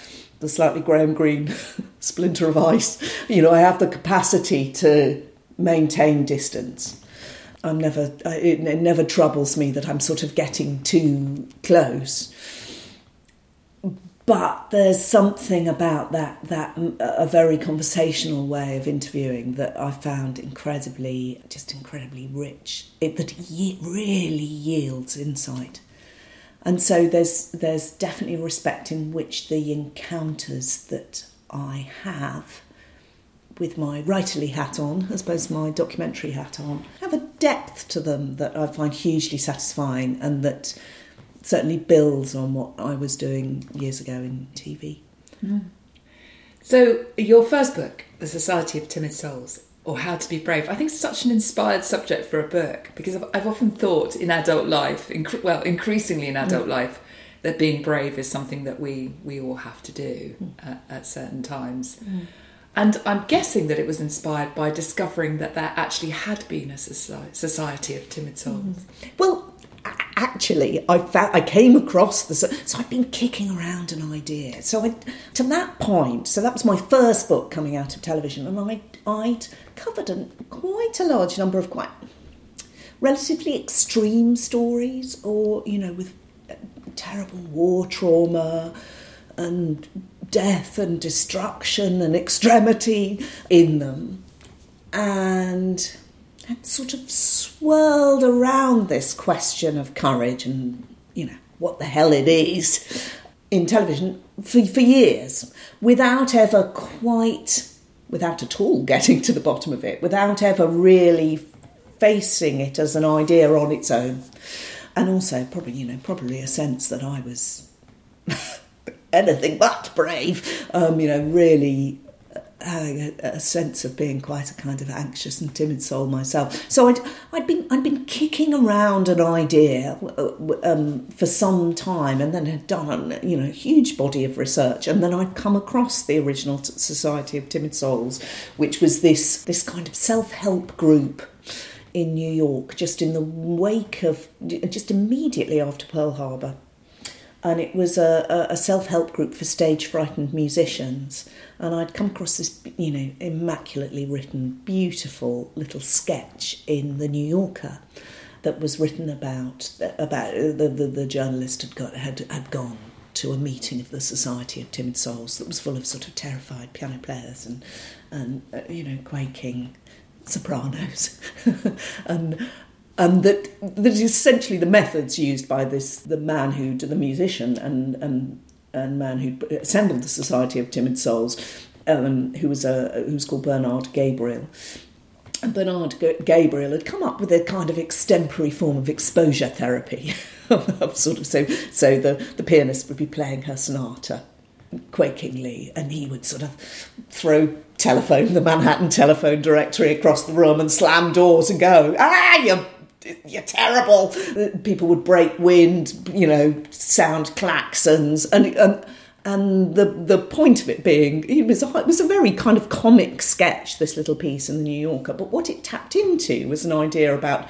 the 0.41 0.49
slightly 0.51 0.83
Graham 0.83 1.15
Greene 1.15 1.55
splinter 2.01 2.47
of 2.47 2.59
ice. 2.59 3.03
You 3.31 3.41
know, 3.41 3.51
I 3.51 3.61
have 3.61 3.79
the 3.79 3.87
capacity 3.87 4.71
to 4.75 5.23
maintain 5.57 6.27
distance. 6.27 7.03
I'm 7.65 7.79
never, 7.79 8.13
it, 8.27 8.61
it 8.61 8.83
never 8.83 9.05
troubles 9.05 9.57
me 9.57 9.71
that 9.71 9.89
I'm 9.89 9.99
sort 9.99 10.23
of 10.23 10.35
getting 10.35 10.83
too 10.83 11.49
close 11.63 12.31
but 14.27 14.71
there's 14.71 15.05
something 15.05 15.69
about 15.69 16.13
that 16.13 16.45
that 16.45 16.77
a 16.99 17.27
very 17.27 17.59
conversational 17.59 18.47
way 18.47 18.77
of 18.79 18.89
interviewing 18.89 19.55
that 19.55 19.79
I 19.79 19.91
found 19.91 20.39
incredibly 20.39 21.43
just 21.51 21.73
incredibly 21.73 22.29
rich. 22.33 22.89
It 23.01 23.17
that 23.17 23.35
really 23.83 24.39
yields 24.39 25.17
insight. 25.17 25.81
And 26.63 26.83
so 26.83 27.07
there's 27.07 27.51
there's 27.51 27.91
definitely 27.91 28.37
respect 28.37 28.91
in 28.91 29.13
which 29.13 29.49
the 29.49 29.73
encounters 29.73 30.85
that 30.87 31.27
I 31.51 31.91
have 32.05 32.63
with 33.59 33.77
my 33.77 34.03
writerly 34.03 34.53
hat 34.53 34.81
on 34.81 35.09
as 35.13 35.21
opposed 35.21 35.49
to 35.49 35.55
my 35.55 35.71
documentary 35.71 36.33
hat 36.33 36.59
on 36.59 36.85
have 37.01 37.13
a 37.13 37.29
depth 37.39 37.89
to 37.89 38.01
them 38.01 38.37
that 38.37 38.57
I 38.57 38.67
find 38.67 38.93
hugely 38.93 39.39
satisfying 39.39 40.19
and 40.21 40.43
that 40.43 40.77
certainly 41.45 41.77
builds 41.77 42.35
on 42.35 42.55
what 42.55 42.73
I 42.79 42.95
was 42.95 43.17
doing 43.17 43.69
years 43.75 44.01
ago 44.01 44.15
in 44.15 44.49
TV. 44.55 45.01
Mm. 45.45 45.67
So, 46.63 47.05
your 47.19 47.45
first 47.45 47.77
book, 47.77 48.07
The 48.19 48.27
Society 48.27 48.79
of 48.79 48.89
Timid 48.89 49.13
Souls, 49.13 49.63
or 49.85 49.99
How 49.99 50.17
to 50.17 50.29
Be 50.29 50.39
Brave, 50.39 50.71
I 50.71 50.75
think 50.75 50.91
it's 50.91 50.99
such 50.99 51.27
an 51.27 51.31
inspired 51.31 51.85
subject 51.85 52.25
for 52.25 52.41
a 52.41 52.49
book 52.49 52.91
because 52.95 53.15
I've, 53.15 53.25
I've 53.35 53.47
often 53.47 53.71
thought 53.71 54.17
in 54.17 54.31
adult 54.31 54.67
life, 54.67 55.11
inc- 55.11 55.45
well, 55.45 55.61
increasingly 55.63 56.29
in 56.29 56.37
adult 56.39 56.65
mm. 56.65 56.71
life, 56.71 57.01
that 57.43 57.59
being 57.59 57.83
brave 57.83 58.19
is 58.19 58.31
something 58.31 58.65
that 58.65 58.81
we, 58.81 59.13
we 59.23 59.39
all 59.39 59.57
have 59.57 59.83
to 59.83 59.93
do 59.93 60.35
mm. 60.43 60.67
at, 60.67 60.83
at, 60.89 61.07
certain 61.07 61.43
times. 61.43 61.97
Mm. 62.03 62.27
And 62.75 63.01
I'm 63.05 63.27
guessing 63.27 63.69
that 63.69 63.79
it 63.79 63.87
was 63.87 64.01
inspired 64.01 64.55
by 64.55 64.71
discovering 64.71 65.37
that 65.39 65.55
there 65.55 65.75
actually 65.77 66.11
had 66.11 66.49
been 66.49 66.71
a 66.71 66.79
society 66.79 67.95
of 67.95 68.09
timid 68.09 68.39
souls. 68.39 68.79
Mm. 68.79 69.11
Well, 69.19 69.54
actually 70.25 70.85
I 70.89 70.99
found 70.99 71.37
I 71.37 71.41
came 71.41 71.77
across 71.77 72.25
the 72.25 72.35
so 72.35 72.79
I'd 72.79 72.91
been 72.91 73.11
kicking 73.11 73.51
around 73.57 73.93
an 73.93 74.13
idea. 74.13 74.63
So 74.63 74.85
I, 74.85 74.95
to 75.35 75.43
that 75.45 75.79
point, 75.79 76.27
so 76.27 76.41
that 76.41 76.53
was 76.53 76.65
my 76.65 76.77
first 76.77 77.29
book 77.29 77.51
coming 77.51 77.77
out 77.77 77.95
of 77.95 78.03
television, 78.03 78.47
and 78.47 78.59
I 78.59 78.81
I'd 79.07 79.47
covered 79.77 80.09
a, 80.11 80.27
quite 80.51 80.99
a 81.01 81.05
large 81.05 81.37
number 81.39 81.59
of 81.59 81.69
quite 81.71 81.91
relatively 83.01 83.55
extreme 83.63 84.35
stories, 84.37 85.23
or 85.23 85.63
you 85.67 85.79
know, 85.79 85.93
with 85.93 86.15
uh, 86.51 86.55
terrible 86.97 87.39
war 87.39 87.87
trauma 87.87 88.73
and 89.37 89.87
death 90.31 90.79
and 90.79 91.01
destruction 91.01 92.01
and 92.01 92.17
extremity 92.17 93.25
in 93.51 93.79
them, 93.79 94.25
and 94.93 95.97
had 96.47 96.67
sort 96.67 96.95
of 96.95 97.11
swirled 97.11 98.23
around 98.23 98.89
this 98.89 99.15
question 99.15 99.79
of 99.79 99.95
courage 99.95 100.47
and, 100.47 100.87
you 101.15 101.27
know, 101.27 101.37
what 101.59 101.79
the 101.79 101.85
hell 101.85 102.13
it 102.13 102.29
is 102.29 103.13
in 103.51 103.67
television 103.67 104.23
for, 104.43 104.65
for 104.67 104.81
years 104.81 105.53
without 105.81 106.35
ever 106.35 106.65
quite, 106.75 107.69
without 108.11 108.43
at 108.43 108.61
all 108.61 108.83
getting 108.85 109.23
to 109.23 109.33
the 109.33 109.41
bottom 109.41 109.73
of 109.73 109.85
it, 109.85 110.03
without 110.03 110.43
ever 110.43 110.67
really 110.67 111.45
facing 111.99 112.61
it 112.61 112.79
as 112.79 112.97
an 112.97 113.05
idea 113.05 113.53
on 113.53 113.73
its 113.73 113.91
own. 113.91 114.23
And 114.97 115.09
also, 115.09 115.45
probably, 115.47 115.73
you 115.73 115.87
know, 115.87 115.99
probably 116.03 116.41
a 116.41 116.47
sense 116.47 116.89
that 116.89 117.03
I 117.03 117.21
was 117.21 117.69
anything 119.13 119.59
but 119.59 119.91
brave, 119.95 120.69
um, 120.75 121.01
you 121.01 121.09
know, 121.09 121.23
really 121.23 122.01
having 122.65 123.01
a, 123.01 123.15
a, 123.23 123.41
sense 123.41 123.85
of 123.85 123.97
being 123.97 124.21
quite 124.21 124.51
a 124.51 124.55
kind 124.55 124.81
of 124.81 124.91
anxious 124.91 125.41
and 125.41 125.55
timid 125.55 125.83
soul 125.83 126.07
myself. 126.07 126.71
So 126.71 126.89
I'd, 126.89 126.99
I'd 127.33 127.47
been 127.47 127.67
I'd 127.71 127.83
been 127.83 128.05
kicking 128.05 128.55
around 128.55 129.09
an 129.09 129.21
idea 129.21 129.99
uh, 130.03 130.33
um, 130.63 131.07
for 131.09 131.27
some 131.27 131.75
time, 131.75 132.21
and 132.21 132.35
then 132.35 132.47
had 132.47 132.67
done 132.67 133.19
you 133.23 133.37
know 133.37 133.45
a 133.45 133.53
huge 133.53 133.97
body 133.97 134.25
of 134.25 134.39
research, 134.39 134.87
and 134.87 135.03
then 135.03 135.15
I'd 135.15 135.35
come 135.35 135.57
across 135.57 136.03
the 136.03 136.19
original 136.19 136.59
Society 136.63 137.39
of 137.39 137.49
Timid 137.49 137.75
Souls, 137.75 138.23
which 138.57 138.81
was 138.81 139.01
this 139.01 139.43
this 139.45 139.63
kind 139.63 139.87
of 139.89 139.95
self 139.95 140.33
help 140.33 140.77
group 140.77 141.23
in 141.93 142.15
New 142.15 142.31
York, 142.31 142.75
just 142.75 143.01
in 143.01 143.13
the 143.13 143.21
wake 143.21 144.03
of 144.03 144.29
just 144.69 144.91
immediately 144.91 145.61
after 145.61 145.87
Pearl 145.87 146.13
Harbor 146.13 146.57
and 147.45 147.61
it 147.61 147.77
was 147.77 147.99
a, 147.99 148.47
a 148.49 148.57
self 148.57 148.87
help 148.87 149.13
group 149.13 149.35
for 149.35 149.45
stage 149.45 149.87
frightened 149.87 150.33
musicians. 150.33 151.29
And 151.59 151.75
I'd 151.75 151.93
come 151.93 152.07
across 152.07 152.39
this, 152.39 152.61
you 152.79 152.91
know, 152.91 153.13
immaculately 153.21 154.07
written, 154.07 154.63
beautiful 154.65 155.53
little 155.55 155.81
sketch 155.81 156.65
in 156.67 156.97
the 156.97 157.07
New 157.07 157.25
Yorker 157.25 157.81
that 158.43 158.61
was 158.61 158.81
written 158.81 159.11
about 159.11 159.71
about 159.99 160.35
the, 160.35 160.73
the, 160.75 160.87
the 160.87 161.07
journalist 161.07 161.63
had 161.63 161.77
got 161.77 161.95
had 161.95 162.21
had 162.31 162.51
gone 162.51 162.79
to 163.15 163.33
a 163.33 163.37
meeting 163.37 163.79
of 163.79 163.91
the 163.91 164.01
Society 164.01 164.61
of 164.61 164.71
Timid 164.71 164.97
Souls 164.97 165.39
that 165.39 165.47
was 165.47 165.61
full 165.61 165.77
of 165.77 165.87
sort 165.87 166.09
of 166.09 166.15
terrified 166.15 166.73
piano 166.73 166.99
players 166.99 167.45
and 167.45 167.65
and 168.11 168.43
uh, 168.55 168.61
you 168.71 168.85
know 168.85 168.99
quaking 169.05 169.77
sopranos 170.25 171.21
and 172.07 172.49
and 172.97 173.23
that 173.23 173.49
that 173.61 173.87
is 173.87 174.01
essentially 174.01 174.59
the 174.59 174.67
methods 174.67 175.19
used 175.19 175.49
by 175.49 175.65
this 175.65 175.97
the 175.97 176.17
man 176.17 176.53
who 176.53 176.77
the 176.77 176.95
musician 176.95 177.59
and 177.59 177.97
and 177.97 178.41
and 178.73 178.99
man 178.99 179.19
who 179.19 179.39
assembled 179.57 180.03
the 180.03 180.09
Society 180.09 180.59
of 180.59 180.71
Timid 180.71 180.99
Souls, 180.99 181.37
um, 181.87 182.35
who 182.35 182.49
was 182.49 182.65
a 182.65 183.05
who's 183.07 183.25
called 183.25 183.45
Bernard 183.45 183.93
Gabriel. 183.93 184.49
Bernard 185.53 185.97
Gabriel 186.25 186.73
had 186.73 186.87
come 186.87 187.03
up 187.03 187.21
with 187.21 187.31
a 187.31 187.41
kind 187.41 187.69
of 187.69 187.77
extempore 187.77 188.53
form 188.53 188.77
of 188.77 188.89
exposure 188.89 189.49
therapy, 189.49 190.15
sort 190.95 191.19
of 191.19 191.27
so 191.27 191.47
so 191.71 191.99
the 191.99 192.15
the 192.37 192.43
pianist 192.43 192.89
would 192.89 192.97
be 192.97 193.07
playing 193.07 193.43
her 193.43 193.57
sonata 193.57 194.23
quakingly, 194.91 195.73
and 195.77 195.93
he 195.93 196.07
would 196.07 196.25
sort 196.25 196.43
of 196.43 196.51
throw 197.11 197.55
telephone 197.77 198.33
the 198.35 198.41
Manhattan 198.41 198.89
telephone 198.89 199.43
directory 199.43 199.95
across 199.95 200.25
the 200.25 200.33
room 200.33 200.61
and 200.61 200.71
slam 200.71 201.13
doors 201.13 201.51
and 201.51 201.61
go, 201.61 201.95
ah, 201.99 202.39
you 202.39 202.65
you're 203.27 203.43
terrible. 203.43 204.15
People 204.63 204.89
would 204.89 205.05
break 205.05 205.39
wind, 205.39 206.11
you 206.13 206.27
know, 206.27 206.63
sound 206.71 207.27
claxons, 207.37 208.27
and 208.33 208.47
and 208.57 208.85
and 209.25 209.75
the 209.75 209.87
the 209.87 210.19
point 210.19 210.61
of 210.63 210.69
it 210.69 210.85
being 210.85 211.25
it 211.25 211.47
was 211.47 211.63
a, 211.63 211.79
it 211.79 211.87
was 211.87 212.01
a 212.01 212.07
very 212.07 212.31
kind 212.31 212.57
of 212.57 212.69
comic 212.69 213.23
sketch 213.23 213.79
this 213.79 213.97
little 213.97 214.15
piece 214.15 214.49
in 214.49 214.59
the 214.59 214.63
New 214.63 214.79
Yorker 214.79 215.15
but 215.15 215.31
what 215.31 215.49
it 215.49 215.65
tapped 215.65 215.97
into 215.97 216.47
was 216.49 216.65
an 216.65 216.73
idea 216.73 217.15
about 217.17 217.49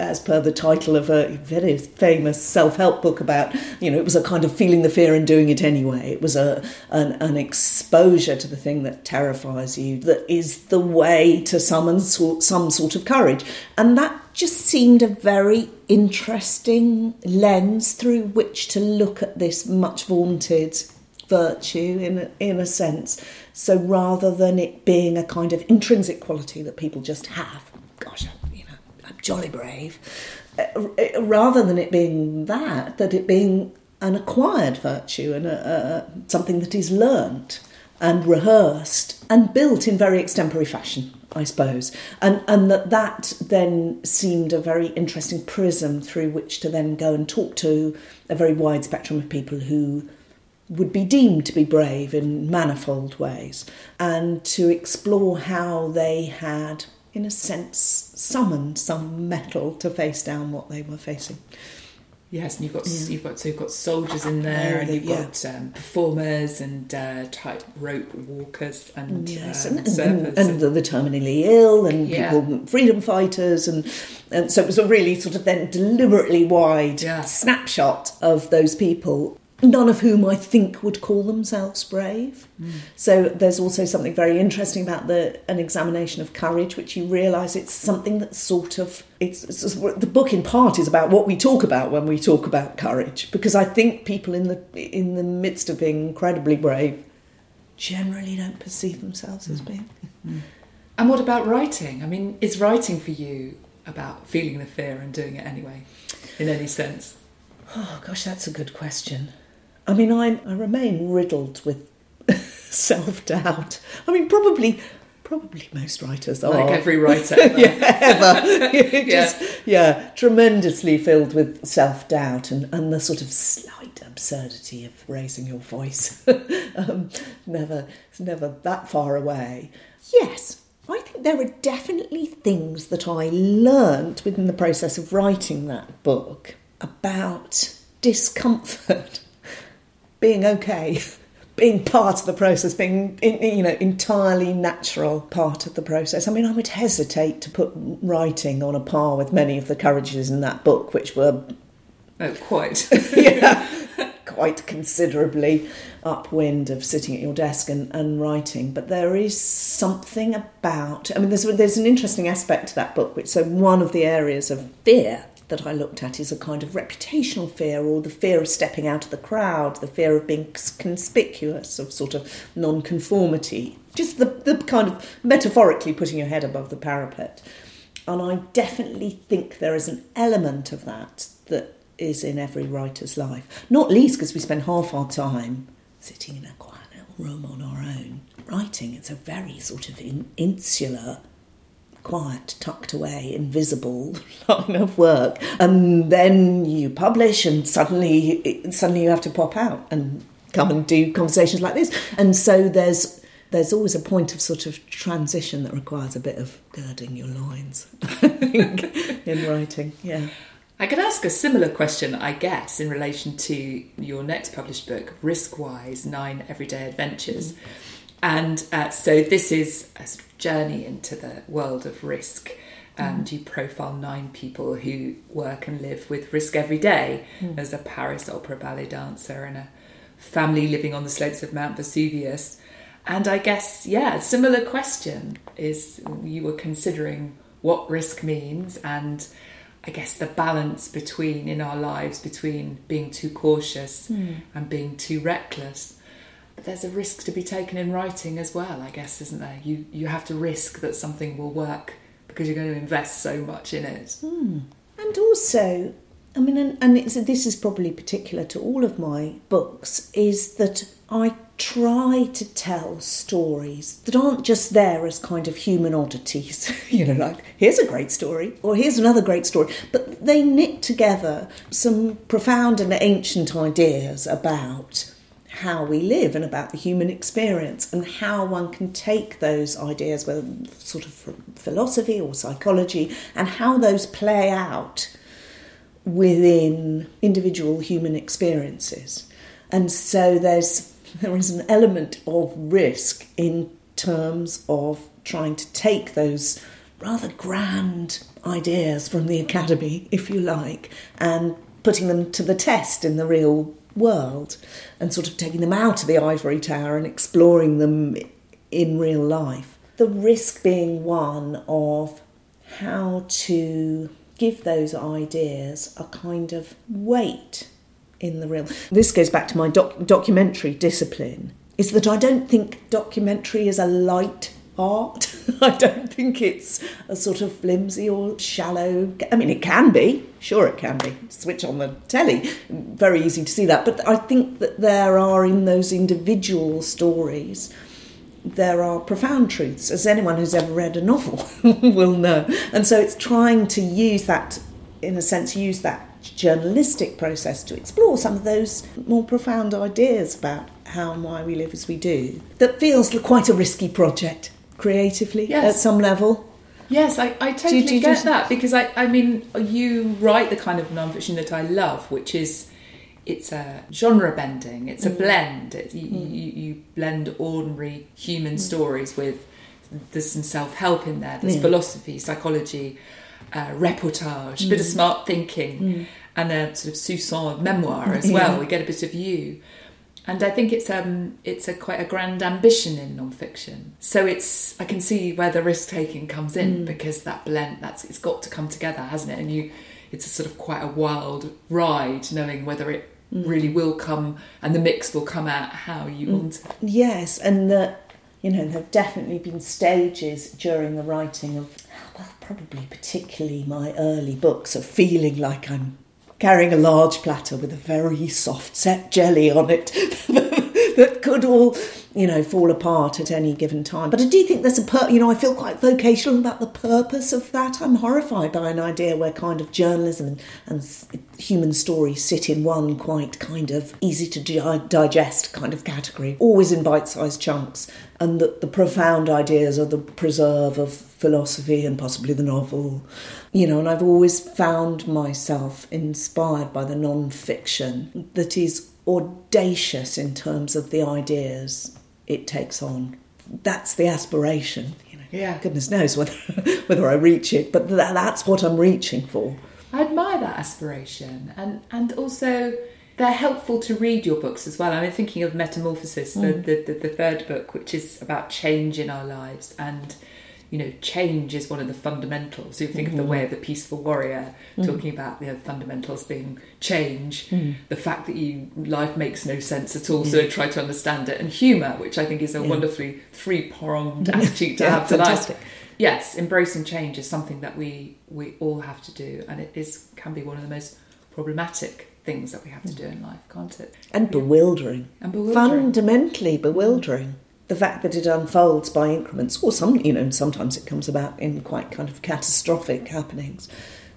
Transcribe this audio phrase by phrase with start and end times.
[0.00, 4.16] as per the title of a very famous self-help book about you know it was
[4.16, 7.36] a kind of feeling the fear and doing it anyway it was a an, an
[7.36, 12.96] exposure to the thing that terrifies you that is the way to summon some sort
[12.96, 13.44] of courage
[13.76, 20.06] and that just seemed a very interesting lens through which to look at this much
[20.06, 20.76] vaunted
[21.30, 23.24] virtue in a, in a sense.
[23.54, 28.26] So rather than it being a kind of intrinsic quality that people just have, gosh,
[28.26, 29.98] I'm, you know, I'm jolly brave.
[30.58, 36.30] Uh, rather than it being that, that it being an acquired virtue and a, a,
[36.30, 37.60] something that is learnt
[38.00, 41.12] and rehearsed and built in very extemporary fashion.
[41.32, 46.68] I suppose, and and that that then seemed a very interesting prism through which to
[46.68, 47.96] then go and talk to
[48.28, 50.08] a very wide spectrum of people who
[50.68, 53.64] would be deemed to be brave in manifold ways,
[54.00, 60.52] and to explore how they had, in a sense, summoned some mettle to face down
[60.52, 61.38] what they were facing.
[62.32, 63.08] Yes, and you've got yeah.
[63.08, 65.24] you've got so you've got soldiers in there, and you've yeah.
[65.24, 67.24] got um, performers and uh,
[67.76, 72.30] rope walkers and yes, um, and, and, and, and, the terminally ill and yeah.
[72.30, 73.84] people freedom fighters, and
[74.30, 79.39] and so it was a really sort of then deliberately wide snapshot of those people
[79.62, 82.48] none of whom I think would call themselves brave.
[82.60, 82.72] Mm.
[82.96, 87.56] So there's also something very interesting about the an examination of courage, which you realise
[87.56, 91.36] it's something that's sort of it's, it's, the book in part is about what we
[91.36, 95.24] talk about when we talk about courage, because I think people in the in the
[95.24, 97.04] midst of being incredibly brave
[97.76, 99.52] generally don't perceive themselves mm.
[99.52, 99.88] as being.
[100.26, 100.40] Mm.
[100.98, 102.02] And what about writing?
[102.02, 105.84] I mean, is writing for you about feeling the fear and doing it anyway,
[106.38, 107.16] in any sense?
[107.74, 109.32] Oh gosh, that's a good question.
[109.90, 111.90] I mean, I, I remain riddled with
[112.30, 113.80] self doubt.
[114.06, 114.80] I mean, probably
[115.24, 116.52] probably most writers are.
[116.52, 117.58] Like every writer ever.
[117.58, 118.70] yeah, ever.
[119.10, 119.56] Just, yeah.
[119.66, 125.48] yeah, tremendously filled with self doubt and, and the sort of slight absurdity of raising
[125.48, 126.24] your voice.
[126.76, 127.10] um,
[127.44, 129.72] never, it's never that far away.
[130.12, 135.66] Yes, I think there are definitely things that I learnt within the process of writing
[135.66, 139.20] that book about discomfort
[140.20, 141.00] being okay,
[141.56, 146.28] being part of the process, being you know entirely natural part of the process.
[146.28, 149.76] I mean, I would hesitate to put writing on a par with many of the
[149.76, 151.42] courages in that book, which were
[152.20, 153.68] oh, quite yeah,
[154.26, 155.68] quite considerably
[156.02, 158.72] upwind of sitting at your desk and, and writing.
[158.72, 163.16] But there is something about I mean, there's there's an interesting aspect to that book,
[163.16, 166.62] which so one of the areas of fear that I looked at is a kind
[166.62, 170.26] of reputational fear or the fear of stepping out of the crowd, the fear of
[170.26, 173.78] being conspicuous, of sort of non-conformity.
[173.94, 177.42] Just the, the kind of metaphorically putting your head above the parapet.
[178.08, 183.16] And I definitely think there is an element of that that is in every writer's
[183.16, 183.66] life.
[183.68, 185.68] Not least because we spend half our time
[186.00, 188.94] sitting in a quiet little room on our own writing.
[188.94, 191.18] It's a very sort of in, insular
[192.02, 194.16] quiet, tucked away, invisible
[194.48, 199.86] line of work, and then you publish, and suddenly, suddenly you have to pop out
[199.90, 204.40] and come and do conversations like this, and so there's there's always a point of
[204.40, 209.92] sort of transition that requires a bit of girding your loins, I think, in writing.
[210.02, 210.28] Yeah.
[210.78, 215.12] I could ask a similar question, I guess, in relation to your next published book,
[215.22, 217.52] Riskwise Nine Everyday Adventures.
[217.52, 217.58] Mm.
[218.22, 222.52] And uh, so this is a sort of journey into the world of risk.
[222.98, 223.32] And mm.
[223.32, 227.24] you profile nine people who work and live with risk every day.
[227.40, 227.56] Mm.
[227.56, 229.68] There's a Paris opera ballet dancer and a
[230.18, 232.60] family living on the slopes of Mount Vesuvius.
[233.06, 239.26] And I guess, yeah, a similar question is you were considering what risk means and
[239.84, 244.36] I guess the balance between in our lives between being too cautious mm.
[244.54, 245.99] and being too reckless
[246.64, 249.60] there's a risk to be taken in writing as well, I guess, isn't there?
[249.64, 251.94] You you have to risk that something will work
[252.28, 254.16] because you're going to invest so much in it.
[254.22, 254.62] Mm.
[254.98, 255.94] And also,
[256.36, 260.84] I mean, and, and this is probably particular to all of my books, is that
[261.10, 267.04] I try to tell stories that aren't just there as kind of human oddities, you
[267.04, 271.48] know, like here's a great story or here's another great story, but they knit together
[271.70, 275.12] some profound and ancient ideas about
[275.60, 280.26] how we live and about the human experience and how one can take those ideas,
[280.26, 280.44] whether
[280.78, 285.14] sort of philosophy or psychology, and how those play out
[286.04, 289.30] within individual human experiences.
[289.70, 296.14] And so there's there is an element of risk in terms of trying to take
[296.14, 296.64] those
[297.00, 303.04] rather grand ideas from the academy, if you like, and putting them to the test
[303.04, 304.56] in the real world
[304.98, 308.16] and sort of taking them out of the ivory tower and exploring them
[308.70, 309.78] in real life.
[309.96, 312.20] The risk being one of
[312.78, 317.68] how to give those ideas a kind of weight
[318.20, 318.66] in the real.
[318.90, 321.52] This goes back to my doc- documentary discipline.
[321.76, 325.34] Is that I don't think documentary is a light art.
[325.60, 329.12] I don't think it's a sort of flimsy or shallow.
[329.30, 331.16] I mean, it can be, sure, it can be.
[331.28, 333.84] Switch on the telly, very easy to see that.
[333.84, 337.72] But I think that there are in those individual stories.
[338.42, 341.46] There are profound truths, as anyone who's ever read a novel
[341.82, 342.48] will know.
[342.72, 344.58] And so it's trying to use that,
[345.02, 350.38] in a sense, use that journalistic process to explore some of those more profound ideas
[350.38, 352.40] about how and why we live as we do.
[352.58, 355.74] That feels quite a risky project creatively Yes.
[355.74, 356.46] at some level.
[356.88, 360.50] Yes, I, I totally do you get just- that because I, I mean, you write
[360.50, 362.68] the kind of nonfiction that I love, which is
[363.26, 365.18] it's a genre bending, it's a mm.
[365.18, 365.74] blend.
[365.74, 366.30] It, you, mm.
[366.30, 368.60] you, you blend ordinary human mm.
[368.60, 369.46] stories with
[370.12, 371.62] there's some self help in there, there's Yeah.
[371.62, 372.98] philosophy, psychology,
[373.52, 376.06] uh, reportage, a bit of smart thinking,
[376.36, 378.52] and a sort of soupçon memoir as well.
[378.52, 378.58] Yeah.
[378.58, 379.60] We get a bit of you.
[380.30, 383.96] And I think it's um it's a quite a grand ambition in non-fiction.
[383.98, 386.86] So it's I can see where the risk taking comes in mm.
[386.86, 389.40] because that blend that's it's got to come together, hasn't it?
[389.40, 389.72] And you
[390.12, 393.44] it's a sort of quite a wild ride, knowing whether it mm.
[393.44, 396.32] really will come and the mix will come out how you mm.
[396.38, 396.76] want it.
[396.80, 401.76] Yes, and that you know there have definitely been stages during the writing of
[402.16, 405.98] well, probably particularly my early books of feeling like I'm
[406.40, 409.94] carrying a large platter with a very soft set jelly on it
[410.96, 411.76] that could all
[412.14, 414.10] you know fall apart at any given time.
[414.10, 417.32] But I do think there's a you know I feel quite vocational about the purpose
[417.32, 417.80] of that.
[417.80, 422.64] I'm horrified by an idea where kind of journalism and, and human stories sit in
[422.64, 427.90] one quite kind of easy to di- digest kind of category, always in bite-sized chunks,
[428.18, 433.02] and that the profound ideas are the preserve of philosophy and possibly the novel.
[433.52, 440.34] You know, and I've always found myself inspired by the non-fiction that is audacious in
[440.34, 443.16] terms of the ideas it takes on.
[443.62, 444.94] That's the aspiration.
[445.10, 445.58] You know, Yeah.
[445.58, 446.32] goodness knows whether
[446.86, 449.56] whether I reach it, but tha- that's what I'm reaching for.
[449.92, 452.74] I admire that aspiration, and and also
[453.16, 454.92] they're helpful to read your books as well.
[454.92, 456.64] I mean, thinking of Metamorphosis, the, mm.
[456.64, 460.14] the, the the third book, which is about change in our lives, and
[460.70, 462.80] you know, change is one of the fundamentals.
[462.80, 463.30] You think of the mm-hmm.
[463.30, 464.86] way of the peaceful warrior, mm.
[464.86, 467.74] talking about the fundamentals being change, mm.
[467.88, 470.50] the fact that you life makes no sense at all, so mm.
[470.50, 474.78] try to understand it, and humour, which I think is a wonderfully three pronged attitude
[474.78, 475.56] to Yeah, have to life
[476.00, 480.08] yes, embracing change is something that we we all have to do, and it is
[480.16, 480.98] can be one of the most
[481.32, 483.94] problematic things that we have to do in life, can't it?
[484.12, 485.08] And bewildering.
[485.20, 485.54] And bewildering.
[485.54, 487.36] Fundamentally bewildering.
[487.70, 491.38] The fact that it unfolds by increments, or some, you know, sometimes it comes about
[491.38, 493.68] in quite kind of catastrophic happenings,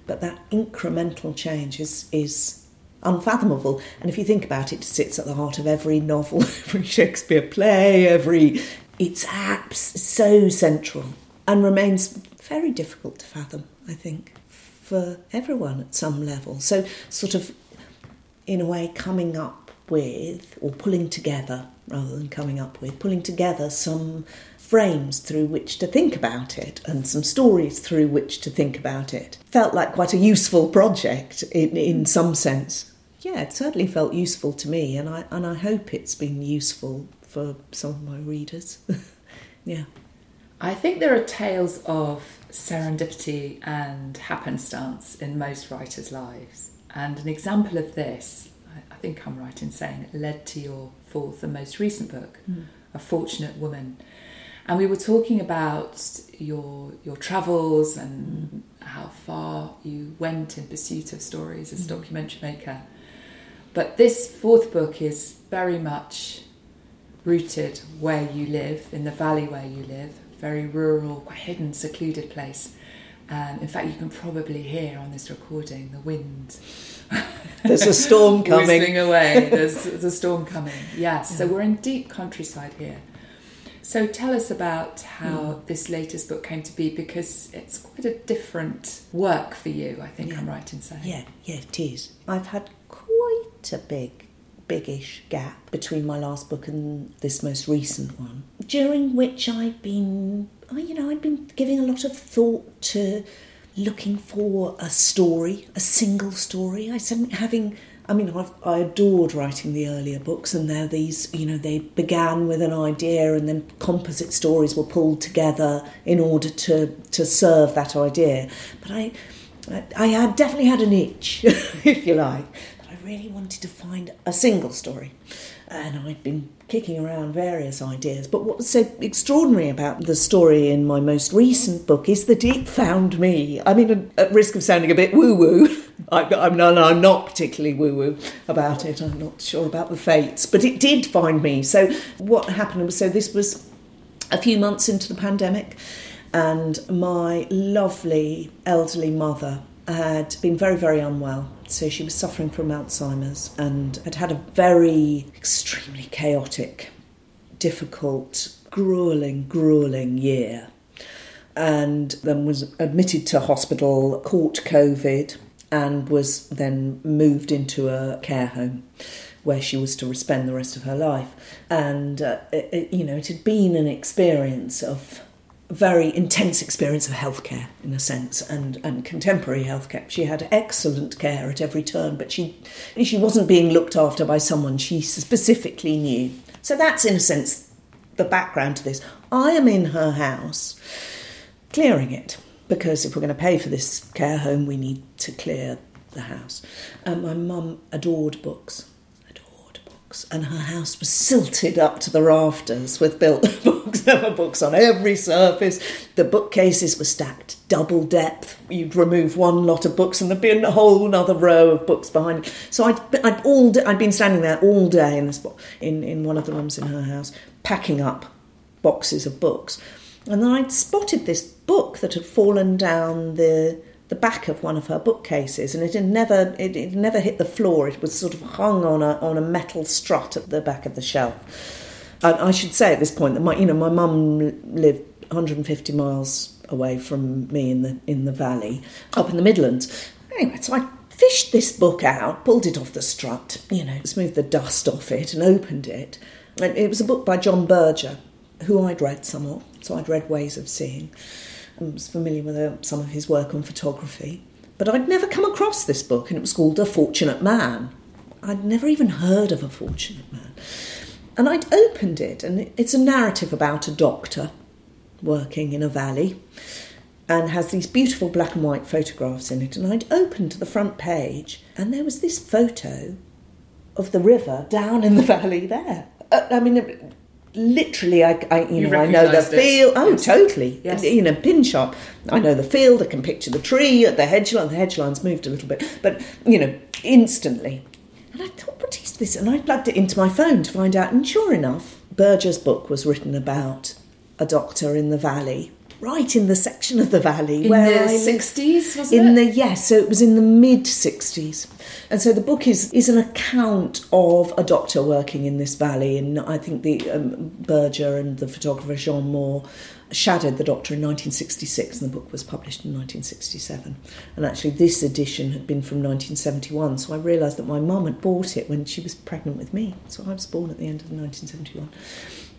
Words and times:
but 0.07 0.21
that 0.21 0.39
incremental 0.49 1.35
change 1.35 1.79
is 1.79 2.09
is 2.11 2.65
unfathomable. 3.03 3.79
And 4.01 4.09
if 4.09 4.17
you 4.17 4.23
think 4.23 4.43
about 4.43 4.73
it, 4.73 4.77
it 4.77 4.83
sits 4.83 5.19
at 5.19 5.25
the 5.25 5.35
heart 5.35 5.59
of 5.59 5.67
every 5.67 5.99
novel, 5.99 6.41
every 6.65 6.81
Shakespeare 6.81 7.43
play, 7.43 8.07
every. 8.07 8.59
It's 8.97 9.23
apps 9.25 9.75
so 9.75 10.49
central 10.49 11.05
and 11.47 11.63
remains 11.63 12.07
very 12.41 12.71
difficult 12.71 13.19
to 13.19 13.25
fathom. 13.27 13.65
I 13.87 13.93
think 13.93 14.33
for 14.49 15.19
everyone 15.31 15.79
at 15.79 15.93
some 15.93 16.25
level. 16.25 16.59
So 16.59 16.85
sort 17.09 17.35
of 17.35 17.53
in 18.47 18.61
a 18.61 18.65
way, 18.65 18.91
coming 18.95 19.37
up 19.37 19.62
with, 19.89 20.57
or 20.61 20.71
pulling 20.71 21.09
together, 21.09 21.67
rather 21.87 22.17
than 22.17 22.29
coming 22.29 22.59
up 22.59 22.81
with, 22.81 22.99
pulling 22.99 23.21
together 23.21 23.69
some 23.69 24.25
frames 24.57 25.19
through 25.19 25.45
which 25.45 25.77
to 25.77 25.85
think 25.85 26.15
about 26.15 26.57
it 26.57 26.81
and 26.85 27.05
some 27.05 27.23
stories 27.23 27.79
through 27.79 28.07
which 28.07 28.41
to 28.41 28.49
think 28.49 28.77
about 28.77 29.13
it. 29.13 29.37
Felt 29.51 29.73
like 29.73 29.93
quite 29.93 30.13
a 30.13 30.17
useful 30.17 30.67
project 30.69 31.43
in, 31.51 31.77
in 31.77 32.05
some 32.05 32.33
sense. 32.33 32.91
Yeah, 33.19 33.41
it 33.41 33.53
certainly 33.53 33.87
felt 33.87 34.13
useful 34.13 34.51
to 34.53 34.69
me, 34.69 34.97
and 34.97 35.07
I, 35.07 35.25
and 35.31 35.45
I 35.45 35.53
hope 35.53 35.93
it's 35.93 36.15
been 36.15 36.41
useful 36.41 37.07
for 37.21 37.55
some 37.71 37.91
of 37.91 38.03
my 38.03 38.17
readers. 38.17 38.79
yeah. 39.65 39.83
I 40.59 40.73
think 40.73 40.99
there 40.99 41.15
are 41.15 41.23
tales 41.23 41.83
of 41.85 42.23
serendipity 42.49 43.59
and 43.63 44.17
happenstance 44.17 45.15
in 45.15 45.37
most 45.37 45.69
writers' 45.69 46.11
lives, 46.11 46.71
and 46.95 47.19
an 47.19 47.27
example 47.27 47.77
of 47.77 47.95
this, 47.95 48.49
think 49.03 49.27
I'm 49.27 49.37
right 49.37 49.61
in 49.61 49.69
saying, 49.69 50.07
led 50.13 50.45
to 50.47 50.61
your 50.61 50.91
fourth 51.05 51.43
and 51.43 51.51
most 51.51 51.77
recent 51.77 52.09
book, 52.09 52.39
hmm. 52.45 52.61
A 52.93 52.99
Fortunate 52.99 53.57
Woman. 53.57 53.97
And 54.65 54.77
we 54.77 54.85
were 54.85 55.01
talking 55.11 55.41
about 55.41 55.95
your 56.37 56.93
your 57.03 57.17
travels 57.17 57.97
and 57.97 58.15
hmm. 58.49 58.85
how 58.95 59.07
far 59.25 59.75
you 59.83 60.15
went 60.19 60.57
in 60.57 60.67
pursuit 60.67 61.11
of 61.11 61.21
stories 61.21 61.73
as 61.73 61.81
a 61.81 61.83
hmm. 61.83 61.99
documentary 61.99 62.41
maker. 62.49 62.81
But 63.73 63.97
this 63.97 64.33
fourth 64.41 64.71
book 64.71 65.01
is 65.01 65.35
very 65.49 65.79
much 65.79 66.43
rooted 67.25 67.81
where 67.99 68.25
you 68.31 68.45
live, 68.47 68.87
in 68.93 69.03
the 69.03 69.11
valley 69.25 69.47
where 69.47 69.65
you 69.65 69.83
live, 69.83 70.11
very 70.39 70.65
rural, 70.65 71.17
quite 71.27 71.39
hidden, 71.39 71.73
secluded 71.73 72.29
place. 72.29 72.75
Um, 73.29 73.59
in 73.62 73.67
fact, 73.67 73.88
you 73.88 73.93
can 73.93 74.09
probably 74.09 74.62
hear 74.62 74.97
on 74.99 75.12
this 75.12 75.29
recording 75.29 75.91
the 75.91 75.99
wind 75.99 76.57
There's 77.63 77.83
a 77.83 77.93
storm 77.93 78.43
coming. 78.45 78.67
whistling 78.67 78.97
away. 78.97 79.49
There's, 79.51 79.83
there's 79.83 80.03
a 80.03 80.12
storm 80.12 80.45
coming. 80.45 80.73
Yes, 80.97 81.38
so 81.38 81.47
we're 81.47 81.62
in 81.62 81.75
deep 81.75 82.09
countryside 82.09 82.73
here. 82.73 83.01
So 83.81 84.07
tell 84.07 84.33
us 84.33 84.49
about 84.49 85.01
how 85.01 85.62
this 85.65 85.89
latest 85.89 86.29
book 86.29 86.43
came 86.43 86.63
to 86.63 86.75
be 86.75 86.89
because 86.89 87.53
it's 87.53 87.77
quite 87.77 88.05
a 88.05 88.17
different 88.19 89.01
work 89.12 89.53
for 89.55 89.69
you. 89.69 89.99
I 90.01 90.07
think 90.07 90.38
I'm 90.38 90.47
right 90.47 90.71
in 90.73 90.81
saying. 90.81 91.01
Yeah, 91.03 91.23
yeah, 91.43 91.55
it 91.55 91.79
is. 91.79 92.13
I've 92.27 92.47
had 92.47 92.69
quite 92.88 93.73
a 93.73 93.77
big, 93.77 94.27
biggish 94.73 95.21
gap 95.29 95.69
between 95.69 96.03
my 96.03 96.17
last 96.17 96.49
book 96.49 96.67
and 96.67 97.13
this 97.21 97.43
most 97.43 97.67
recent 97.67 98.19
one, 98.19 98.41
during 98.65 99.15
which 99.15 99.47
I've 99.47 99.83
been, 99.83 100.49
you 100.71 100.95
know, 100.95 101.12
I'd 101.12 101.21
been 101.21 101.45
giving 101.55 101.77
a 101.77 101.83
lot 101.83 102.03
of 102.03 102.17
thought 102.17 102.81
to 102.93 103.23
looking 103.77 104.17
for 104.17 104.75
a 104.79 104.89
story, 104.89 105.67
a 105.75 105.79
single 105.79 106.31
story. 106.31 106.89
I 106.89 106.97
said 106.97 107.33
having 107.33 107.77
I 108.09 108.13
mean, 108.13 108.31
I've, 108.31 108.51
i 108.65 108.79
adored 108.79 109.33
writing 109.33 109.73
the 109.73 109.88
earlier 109.88 110.19
books, 110.19 110.55
and 110.55 110.67
now 110.67 110.88
these, 110.88 111.33
you 111.33 111.45
know, 111.45 111.57
they 111.57 111.79
began 111.79 112.47
with 112.47 112.62
an 112.62 112.73
idea, 112.73 113.36
and 113.36 113.47
then 113.47 113.65
composite 113.79 114.33
stories 114.33 114.75
were 114.75 114.83
pulled 114.83 115.21
together 115.21 115.88
in 116.03 116.19
order 116.19 116.49
to 116.49 116.88
to 117.12 117.25
serve 117.25 117.75
that 117.75 117.95
idea. 117.95 118.49
But 118.81 118.91
I, 118.91 119.12
I 119.95 120.07
had 120.07 120.36
definitely 120.36 120.65
had 120.65 120.81
an 120.81 120.93
itch, 120.93 121.45
if 121.45 122.05
you 122.07 122.15
like. 122.15 122.45
Really 123.03 123.27
wanted 123.27 123.61
to 123.63 123.67
find 123.67 124.13
a 124.25 124.31
single 124.31 124.69
story, 124.69 125.11
and 125.67 126.07
I'd 126.07 126.23
been 126.23 126.47
kicking 126.69 127.03
around 127.03 127.33
various 127.33 127.81
ideas. 127.81 128.29
But 128.29 128.45
what 128.45 128.55
was 128.55 128.69
so 128.69 128.89
extraordinary 129.01 129.67
about 129.67 130.05
the 130.05 130.15
story 130.15 130.69
in 130.69 130.85
my 130.85 131.01
most 131.01 131.33
recent 131.33 131.85
book 131.85 132.07
is 132.07 132.27
that 132.27 132.45
it 132.45 132.65
found 132.65 133.19
me. 133.19 133.61
I 133.65 133.73
mean, 133.73 134.09
at 134.17 134.31
risk 134.31 134.55
of 134.55 134.63
sounding 134.63 134.89
a 134.89 134.95
bit 134.95 135.13
woo 135.13 135.35
woo. 135.35 135.83
I'm 136.13 136.61
I'm 136.61 137.01
not 137.01 137.25
particularly 137.25 137.73
woo 137.75 137.93
woo 137.93 138.17
about 138.47 138.85
it. 138.85 139.01
I'm 139.01 139.19
not 139.19 139.41
sure 139.41 139.65
about 139.65 139.89
the 139.89 139.97
fates, 139.97 140.45
but 140.45 140.63
it 140.63 140.79
did 140.79 141.05
find 141.05 141.43
me. 141.43 141.61
So, 141.61 141.93
what 142.19 142.51
happened 142.51 142.85
was 142.85 142.97
so 142.97 143.09
this 143.09 143.33
was 143.33 143.69
a 144.31 144.37
few 144.37 144.57
months 144.57 144.87
into 144.87 145.13
the 145.13 145.19
pandemic, 145.19 145.75
and 146.33 146.79
my 146.89 147.47
lovely 147.49 148.49
elderly 148.65 149.11
mother 149.11 149.61
had 149.87 150.35
been 150.41 150.57
very, 150.57 150.77
very 150.77 150.99
unwell. 150.99 151.49
So, 151.67 151.89
she 151.89 152.03
was 152.03 152.13
suffering 152.13 152.49
from 152.49 152.69
Alzheimer's 152.69 153.55
and 153.57 153.97
had 153.97 154.15
had 154.15 154.31
a 154.31 154.35
very 154.53 155.25
extremely 155.35 156.03
chaotic, 156.11 156.89
difficult, 157.59 158.55
grueling, 158.69 159.47
grueling 159.47 160.17
year 160.17 160.69
and 161.55 162.11
then 162.23 162.45
was 162.45 162.73
admitted 162.79 163.27
to 163.27 163.39
hospital, 163.39 164.19
caught 164.25 164.63
COVID, 164.63 165.37
and 165.71 166.09
was 166.09 166.49
then 166.49 167.01
moved 167.03 167.51
into 167.51 167.89
a 167.89 168.19
care 168.21 168.47
home 168.47 168.83
where 169.43 169.61
she 169.61 169.75
was 169.75 169.95
to 169.97 170.13
spend 170.13 170.47
the 170.47 170.53
rest 170.53 170.75
of 170.75 170.83
her 170.83 170.95
life. 170.95 171.59
And, 171.69 172.21
uh, 172.21 172.39
it, 172.51 172.93
you 172.93 173.03
know, 173.03 173.17
it 173.17 173.27
had 173.27 173.43
been 173.43 173.75
an 173.75 173.87
experience 173.87 174.81
of 174.81 175.21
very 175.73 176.15
intense 176.15 176.62
experience 176.62 177.07
of 177.07 177.15
healthcare 177.15 177.67
in 177.83 177.93
a 177.93 177.99
sense 177.99 178.41
and, 178.41 178.79
and 178.83 179.03
contemporary 179.03 179.63
healthcare. 179.63 180.09
She 180.09 180.25
had 180.25 180.47
excellent 180.51 181.17
care 181.19 181.49
at 181.49 181.62
every 181.62 181.83
turn, 181.83 182.15
but 182.15 182.31
she 182.31 182.57
she 183.01 183.17
wasn't 183.17 183.47
being 183.47 183.71
looked 183.71 183.95
after 183.95 184.25
by 184.25 184.38
someone 184.38 184.77
she 184.77 185.01
specifically 185.01 185.97
knew. 185.97 186.31
So 186.62 186.77
that's 186.77 187.05
in 187.05 187.15
a 187.15 187.19
sense 187.19 187.71
the 188.15 188.23
background 188.23 188.77
to 188.77 188.83
this. 188.83 189.01
I 189.31 189.51
am 189.51 189.67
in 189.67 189.86
her 189.86 190.12
house 190.12 190.79
clearing 191.71 192.12
it 192.12 192.38
because 192.67 193.05
if 193.05 193.15
we're 193.15 193.21
going 193.21 193.36
to 193.36 193.36
pay 193.36 193.57
for 193.57 193.69
this 193.69 194.12
care 194.13 194.38
home, 194.38 194.65
we 194.65 194.77
need 194.77 195.03
to 195.19 195.31
clear 195.31 195.79
the 196.12 196.21
house. 196.21 196.62
And 197.05 197.23
my 197.23 197.33
mum 197.33 197.81
adored 197.91 198.41
books, 198.41 198.89
and 200.32 200.45
her 200.45 200.60
house 200.60 200.99
was 200.99 201.10
silted 201.10 201.80
up 201.80 201.99
to 202.02 202.12
the 202.12 202.21
rafters 202.21 202.99
with 202.99 203.19
built 203.19 203.41
books. 203.63 204.02
There 204.02 204.21
were 204.21 204.36
books 204.36 204.62
on 204.62 204.76
every 204.76 205.15
surface. 205.15 206.08
The 206.15 206.23
bookcases 206.23 206.97
were 206.99 207.06
stacked 207.06 207.58
double 207.67 208.04
depth. 208.04 208.62
You'd 208.69 208.95
remove 208.95 209.36
one 209.36 209.65
lot 209.65 209.86
of 209.86 209.95
books, 209.95 210.21
and 210.21 210.30
there'd 210.30 210.41
be 210.41 210.52
a 210.52 210.71
whole 210.71 211.13
other 211.15 211.34
row 211.34 211.71
of 211.71 211.88
books 211.88 212.10
behind. 212.10 212.45
So 212.69 212.84
I'd, 212.84 212.99
I'd 213.26 213.43
all 213.43 213.73
I'd 213.88 213.97
been 213.97 214.12
standing 214.12 214.41
there 214.41 214.60
all 214.60 214.88
day 214.88 215.17
in 215.17 215.26
this 215.26 215.43
in 215.82 216.04
in 216.04 216.23
one 216.23 216.38
of 216.38 216.45
the 216.45 216.54
rooms 216.54 216.78
in 216.78 216.88
her 216.88 217.02
house, 217.02 217.32
packing 217.63 217.99
up 217.99 218.28
boxes 218.84 219.26
of 219.26 219.39
books. 219.39 219.82
And 220.28 220.43
then 220.43 220.52
I'd 220.52 220.71
spotted 220.71 221.26
this 221.26 221.41
book 221.41 221.97
that 221.99 222.13
had 222.13 222.26
fallen 222.26 222.78
down 222.78 223.36
the 223.36 223.82
the 224.13 224.19
back 224.19 224.47
of 224.47 224.62
one 224.62 224.78
of 224.78 224.86
her 224.88 224.99
bookcases, 224.99 225.73
and 225.73 225.84
it 225.84 225.95
had 225.95 226.06
never 226.06 226.56
it, 226.60 226.76
it 226.76 226.93
never 226.93 227.19
hit 227.19 227.39
the 227.39 227.45
floor. 227.45 227.88
It 227.88 227.99
was 227.99 228.17
sort 228.17 228.36
of 228.36 228.41
hung 228.41 228.86
on 228.86 229.02
a 229.02 229.17
on 229.21 229.39
a 229.39 229.41
metal 229.41 229.86
strut 229.86 230.38
at 230.38 230.52
the 230.52 230.62
back 230.62 230.86
of 230.86 230.93
the 230.93 231.02
shelf. 231.02 231.36
And 232.21 232.36
I 232.36 232.52
should 232.52 232.76
say 232.76 232.93
at 232.93 232.99
this 232.99 233.10
point 233.10 233.34
that 233.34 233.39
my 233.39 233.56
you 233.56 233.65
know 233.65 233.73
my 233.73 233.89
mum 233.89 234.38
lived 234.76 235.02
150 235.32 235.93
miles 235.93 236.62
away 236.69 236.99
from 236.99 237.47
me 237.47 237.71
in 237.71 237.82
the 237.82 237.99
in 238.06 238.26
the 238.26 238.32
valley 238.32 238.84
up 239.17 239.32
in 239.32 239.36
the 239.36 239.41
Midlands. 239.41 240.12
Anyway, 240.36 240.58
so 240.62 240.76
I 240.76 240.88
fished 241.10 241.52
this 241.52 241.71
book 241.71 242.04
out, 242.04 242.45
pulled 242.45 242.67
it 242.67 242.78
off 242.78 242.93
the 242.93 243.02
strut, 243.02 243.65
you 243.71 243.84
know, 243.84 243.99
smoothed 244.04 244.36
the 244.36 244.43
dust 244.43 244.88
off 244.88 245.12
it, 245.12 245.34
and 245.34 245.41
opened 245.41 245.88
it. 245.88 246.19
And 246.62 246.78
it 246.78 246.88
was 246.88 247.02
a 247.02 247.06
book 247.06 247.26
by 247.26 247.38
John 247.38 247.65
Berger, 247.65 248.17
who 248.65 248.86
I'd 248.86 249.02
read 249.02 249.26
some 249.26 249.47
of. 249.47 249.63
So 249.82 249.97
I'd 249.97 250.08
read 250.08 250.30
Ways 250.30 250.56
of 250.56 250.69
Seeing. 250.69 251.10
I 251.79 251.86
was 251.86 252.07
familiar 252.07 252.43
with 252.43 252.55
uh, 252.55 252.81
some 252.81 252.99
of 252.99 253.07
his 253.07 253.27
work 253.27 253.53
on 253.53 253.63
photography. 253.63 254.43
But 254.77 254.89
I'd 254.89 255.07
never 255.07 255.27
come 255.27 255.45
across 255.45 255.86
this 255.86 256.03
book, 256.03 256.29
and 256.29 256.38
it 256.38 256.41
was 256.41 256.53
called 256.53 256.79
A 256.79 256.86
Fortunate 256.86 257.41
Man. 257.41 257.89
I'd 258.41 258.63
never 258.63 258.88
even 258.88 259.09
heard 259.09 259.51
of 259.51 259.63
A 259.63 259.69
Fortunate 259.69 260.31
Man. 260.31 260.53
And 261.38 261.49
I'd 261.49 261.71
opened 261.73 262.19
it, 262.19 262.43
and 262.43 262.71
it's 262.77 262.93
a 262.93 262.99
narrative 262.99 263.53
about 263.53 263.88
a 263.88 263.91
doctor 263.91 264.51
working 265.21 265.73
in 265.73 265.81
a 265.81 265.88
valley 265.88 266.41
and 267.29 267.49
has 267.49 267.71
these 267.71 267.88
beautiful 267.88 268.29
black 268.29 268.55
and 268.55 268.63
white 268.63 268.86
photographs 268.86 269.49
in 269.49 269.62
it. 269.62 269.77
And 269.77 269.91
I'd 269.91 270.12
opened 270.12 270.51
to 270.51 270.59
the 270.59 270.65
front 270.65 270.97
page, 270.97 271.63
and 271.77 271.93
there 271.93 272.03
was 272.03 272.19
this 272.19 272.38
photo 272.38 273.15
of 273.95 274.12
the 274.12 274.19
river 274.19 274.65
down 274.69 275.03
in 275.03 275.15
the 275.15 275.21
valley 275.36 275.65
there. 275.65 276.07
Uh, 276.31 276.47
I 276.51 276.59
mean, 276.59 277.13
literally, 277.55 278.23
I, 278.23 278.45
I 278.49 278.63
you, 278.63 278.81
you 278.81 278.87
know, 278.87 279.01
I 279.01 279.07
know 279.07 279.29
the 279.29 279.41
field. 279.41 279.93
Oh, 279.95 280.09
yes. 280.09 280.25
totally. 280.25 280.81
Yes. 280.83 281.03
You 281.03 281.21
know, 281.21 281.35
pin 281.35 281.63
shop. 281.63 281.95
I 282.29 282.39
know 282.39 282.53
the 282.53 282.63
field. 282.63 283.01
I 283.01 283.05
can 283.05 283.21
picture 283.21 283.51
the 283.51 283.59
tree 283.59 284.05
at 284.05 284.17
the 284.17 284.25
hedge 284.25 284.53
line. 284.53 284.69
The 284.69 284.75
hedge 284.75 284.97
line's 284.97 285.23
moved 285.23 285.47
a 285.47 285.49
little 285.49 285.67
bit, 285.67 285.83
but 286.01 286.21
you 286.45 286.59
know, 286.59 286.79
instantly. 287.03 287.83
And 288.31 288.41
I 288.41 288.47
thought, 288.47 288.81
what 288.81 289.01
is 289.01 289.17
this? 289.17 289.35
And 289.35 289.49
I 289.49 289.59
plugged 289.59 289.87
it 289.87 289.95
into 289.95 290.17
my 290.17 290.29
phone 290.29 290.63
to 290.63 290.71
find 290.71 290.95
out. 290.95 291.11
And 291.11 291.27
sure 291.27 291.53
enough, 291.53 292.01
Berger's 292.11 292.57
book 292.57 292.89
was 292.89 293.05
written 293.05 293.35
about 293.35 293.95
a 294.39 294.45
doctor 294.45 294.95
in 294.95 295.09
the 295.09 295.17
valley 295.17 295.71
right 296.03 296.35
in 296.35 296.47
the 296.47 296.55
section 296.55 296.99
of 296.99 297.11
the 297.11 297.19
valley 297.19 297.63
in 297.63 297.69
where 297.69 298.07
the 298.07 298.17
sixties, 298.17 298.97
wasn't 298.97 299.21
in 299.21 299.27
it? 299.29 299.35
the 299.35 299.45
yes, 299.45 299.87
so 299.87 299.95
it 299.95 300.09
was 300.09 300.21
in 300.21 300.35
the 300.35 300.41
mid 300.41 300.85
sixties, 300.85 301.67
and 302.09 302.21
so 302.21 302.33
the 302.33 302.41
book 302.41 302.67
is 302.67 302.91
is 302.91 303.07
an 303.07 303.17
account 303.17 304.05
of 304.11 304.53
a 304.57 304.63
doctor 304.63 305.01
working 305.01 305.45
in 305.45 305.57
this 305.57 305.75
valley, 305.75 306.17
and 306.17 306.39
I 306.39 306.57
think 306.57 306.83
the 306.83 307.09
um, 307.09 307.51
Berger 307.59 308.17
and 308.17 308.37
the 308.37 308.47
photographer 308.47 308.95
Jean 308.95 309.31
Mohr 309.31 309.67
shadowed 310.11 310.57
the 310.57 310.63
doctor 310.63 310.93
in 310.93 311.01
1966 311.01 311.99
and 311.99 312.11
the 312.11 312.15
book 312.15 312.31
was 312.31 312.43
published 312.43 312.85
in 312.85 312.93
1967 312.93 313.95
and 314.35 314.45
actually 314.45 314.69
this 314.69 315.01
edition 315.01 315.53
had 315.53 315.65
been 315.65 315.81
from 315.81 316.03
1971 316.03 316.99
so 316.99 317.15
i 317.15 317.17
realised 317.17 317.57
that 317.57 317.65
my 317.65 317.79
mum 317.79 318.05
had 318.05 318.21
bought 318.21 318.55
it 318.55 318.69
when 318.69 318.85
she 318.85 319.01
was 319.01 319.15
pregnant 319.15 319.57
with 319.57 319.73
me. 319.73 319.95
So 320.07 320.23
i 320.27 320.33
was 320.33 320.45
born 320.45 320.69
at 320.69 320.77
the 320.77 320.85
end 320.85 321.01
of 321.01 321.11
1971 321.11 321.89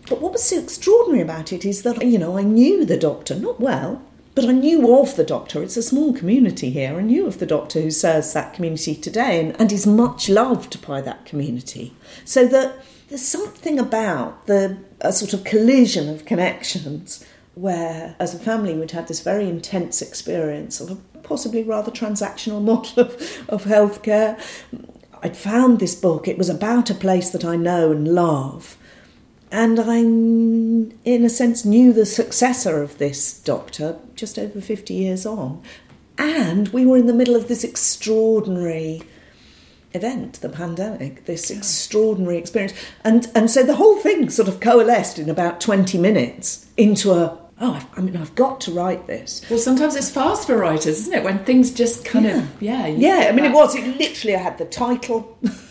but 0.07 0.21
what 0.21 0.33
was 0.33 0.43
so 0.43 0.59
extraordinary 0.59 1.21
about 1.21 1.51
it 1.51 1.65
is 1.65 1.83
that, 1.83 2.05
you 2.05 2.17
know, 2.17 2.37
I 2.37 2.43
knew 2.43 2.85
the 2.85 2.97
doctor, 2.97 3.35
not 3.35 3.59
well, 3.59 4.01
but 4.35 4.45
I 4.45 4.51
knew 4.51 4.99
of 4.99 5.15
the 5.15 5.23
doctor. 5.23 5.63
It's 5.63 5.77
a 5.77 5.81
small 5.81 6.13
community 6.13 6.69
here. 6.69 6.97
I 6.97 7.01
knew 7.01 7.25
of 7.25 7.39
the 7.39 7.45
doctor 7.45 7.81
who 7.81 7.89
serves 7.89 8.33
that 8.33 8.53
community 8.53 8.93
today 8.93 9.39
and, 9.39 9.59
and 9.59 9.71
is 9.71 9.87
much 9.87 10.27
loved 10.27 10.85
by 10.85 11.01
that 11.01 11.25
community. 11.25 11.93
So 12.25 12.45
that 12.47 12.83
there's 13.07 13.21
something 13.21 13.79
about 13.79 14.45
the 14.47 14.77
a 15.01 15.13
sort 15.13 15.33
of 15.33 15.43
collision 15.43 16.09
of 16.09 16.25
connections 16.25 17.25
where, 17.53 18.15
as 18.19 18.33
a 18.33 18.39
family, 18.39 18.73
we'd 18.75 18.91
had 18.91 19.07
this 19.07 19.21
very 19.21 19.47
intense 19.47 20.01
experience 20.01 20.81
of 20.81 20.91
a 20.91 20.95
possibly 21.19 21.63
rather 21.63 21.91
transactional 21.91 22.61
model 22.63 23.03
of, 23.03 23.13
of 23.47 23.63
healthcare. 23.63 24.37
I'd 25.23 25.37
found 25.37 25.79
this 25.79 25.95
book. 25.95 26.27
It 26.27 26.37
was 26.37 26.49
about 26.49 26.89
a 26.89 26.95
place 26.95 27.29
that 27.29 27.45
I 27.45 27.55
know 27.55 27.91
and 27.91 28.07
love 28.07 28.77
and 29.51 29.79
I, 29.79 29.97
in 29.97 31.25
a 31.25 31.29
sense, 31.29 31.65
knew 31.65 31.93
the 31.93 32.05
successor 32.05 32.81
of 32.81 32.97
this 32.97 33.39
doctor 33.39 33.97
just 34.15 34.37
over 34.39 34.59
50 34.59 34.93
years 34.93 35.25
on. 35.25 35.61
And 36.17 36.69
we 36.69 36.85
were 36.85 36.97
in 36.97 37.07
the 37.07 37.13
middle 37.13 37.35
of 37.35 37.47
this 37.47 37.63
extraordinary 37.63 39.03
event, 39.93 40.41
the 40.41 40.49
pandemic, 40.49 41.25
this 41.25 41.49
extraordinary 41.49 42.37
experience. 42.37 42.73
And, 43.03 43.29
and 43.35 43.49
so 43.49 43.63
the 43.63 43.75
whole 43.75 43.97
thing 43.97 44.29
sort 44.29 44.47
of 44.47 44.59
coalesced 44.59 45.19
in 45.19 45.29
about 45.29 45.61
20 45.61 45.97
minutes 45.97 46.67
into 46.77 47.11
a 47.11 47.39
oh, 47.61 47.89
I 47.95 48.01
mean, 48.01 48.17
I've 48.17 48.35
got 48.35 48.59
to 48.61 48.71
write 48.71 49.07
this. 49.07 49.41
Well, 49.49 49.59
sometimes 49.59 49.95
it's 49.95 50.09
fast 50.09 50.47
for 50.47 50.57
writers, 50.57 50.99
isn't 50.99 51.13
it? 51.13 51.23
When 51.23 51.39
things 51.45 51.71
just 51.71 52.03
kind 52.03 52.25
yeah. 52.25 52.39
of, 52.39 52.61
yeah. 52.61 52.87
Yeah, 52.87 53.27
I 53.29 53.31
mean, 53.31 53.45
that. 53.45 53.51
it 53.51 53.53
was. 53.53 53.75
It 53.75 53.97
literally, 53.97 54.35
I 54.35 54.39
had 54.39 54.57
the 54.57 54.65
title. 54.65 55.37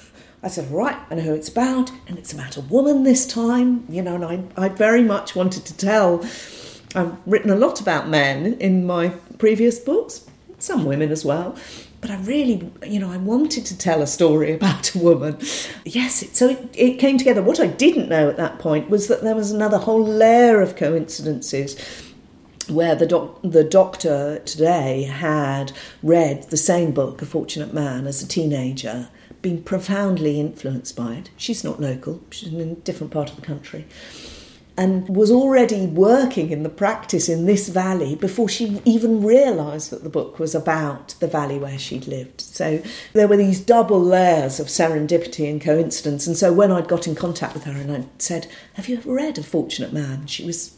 I 0.44 0.48
said, 0.48 0.70
right, 0.70 0.98
I 1.10 1.14
know 1.14 1.22
who 1.22 1.34
it's 1.34 1.48
about, 1.48 1.90
and 2.06 2.18
it's 2.18 2.30
about 2.30 2.58
a 2.58 2.60
woman 2.60 3.02
this 3.02 3.26
time, 3.26 3.86
you 3.88 4.02
know, 4.02 4.16
and 4.16 4.52
I, 4.56 4.64
I 4.66 4.68
very 4.68 5.02
much 5.02 5.34
wanted 5.34 5.64
to 5.64 5.74
tell. 5.74 6.22
I've 6.94 7.16
written 7.26 7.50
a 7.50 7.56
lot 7.56 7.80
about 7.80 8.10
men 8.10 8.52
in 8.60 8.86
my 8.86 9.08
previous 9.38 9.78
books, 9.78 10.26
some 10.58 10.84
women 10.84 11.10
as 11.10 11.24
well, 11.24 11.56
but 12.02 12.10
I 12.10 12.16
really, 12.18 12.70
you 12.86 13.00
know, 13.00 13.10
I 13.10 13.16
wanted 13.16 13.64
to 13.64 13.78
tell 13.78 14.02
a 14.02 14.06
story 14.06 14.52
about 14.54 14.94
a 14.94 14.98
woman. 14.98 15.38
Yes, 15.86 16.22
it, 16.22 16.36
so 16.36 16.50
it, 16.50 16.68
it 16.74 16.98
came 16.98 17.16
together. 17.16 17.42
What 17.42 17.58
I 17.58 17.66
didn't 17.66 18.10
know 18.10 18.28
at 18.28 18.36
that 18.36 18.58
point 18.58 18.90
was 18.90 19.08
that 19.08 19.22
there 19.22 19.34
was 19.34 19.50
another 19.50 19.78
whole 19.78 20.04
layer 20.04 20.60
of 20.60 20.76
coincidences 20.76 21.74
where 22.68 22.94
the, 22.94 23.06
doc- 23.06 23.40
the 23.42 23.64
doctor 23.64 24.40
today 24.40 25.04
had 25.04 25.72
read 26.02 26.42
the 26.50 26.58
same 26.58 26.92
book, 26.92 27.22
A 27.22 27.26
Fortunate 27.26 27.72
Man, 27.72 28.06
as 28.06 28.22
a 28.22 28.28
teenager, 28.28 29.08
been 29.44 29.62
profoundly 29.62 30.40
influenced 30.40 30.96
by 30.96 31.12
it. 31.14 31.30
She's 31.36 31.62
not 31.62 31.78
local, 31.78 32.20
she's 32.30 32.52
in 32.52 32.60
a 32.60 32.74
different 32.74 33.12
part 33.12 33.30
of 33.30 33.36
the 33.36 33.42
country. 33.42 33.84
And 34.76 35.08
was 35.08 35.30
already 35.30 35.86
working 35.86 36.50
in 36.50 36.64
the 36.64 36.68
practice 36.68 37.28
in 37.28 37.46
this 37.46 37.68
valley 37.68 38.16
before 38.16 38.48
she 38.48 38.82
even 38.84 39.22
realised 39.22 39.90
that 39.90 40.02
the 40.02 40.08
book 40.08 40.40
was 40.40 40.52
about 40.52 41.14
the 41.20 41.28
valley 41.28 41.58
where 41.60 41.78
she'd 41.78 42.08
lived. 42.08 42.40
So 42.40 42.82
there 43.12 43.28
were 43.28 43.36
these 43.36 43.60
double 43.60 44.00
layers 44.02 44.58
of 44.58 44.66
serendipity 44.66 45.48
and 45.48 45.60
coincidence. 45.60 46.26
And 46.26 46.36
so 46.36 46.52
when 46.52 46.72
I'd 46.72 46.88
got 46.88 47.06
in 47.06 47.14
contact 47.14 47.54
with 47.54 47.64
her 47.64 47.72
and 47.72 47.92
I 47.92 48.04
said, 48.18 48.48
Have 48.72 48.88
you 48.88 48.96
ever 48.96 49.12
read 49.12 49.38
A 49.38 49.44
Fortunate 49.44 49.92
Man? 49.92 50.26
She 50.26 50.44
was, 50.44 50.76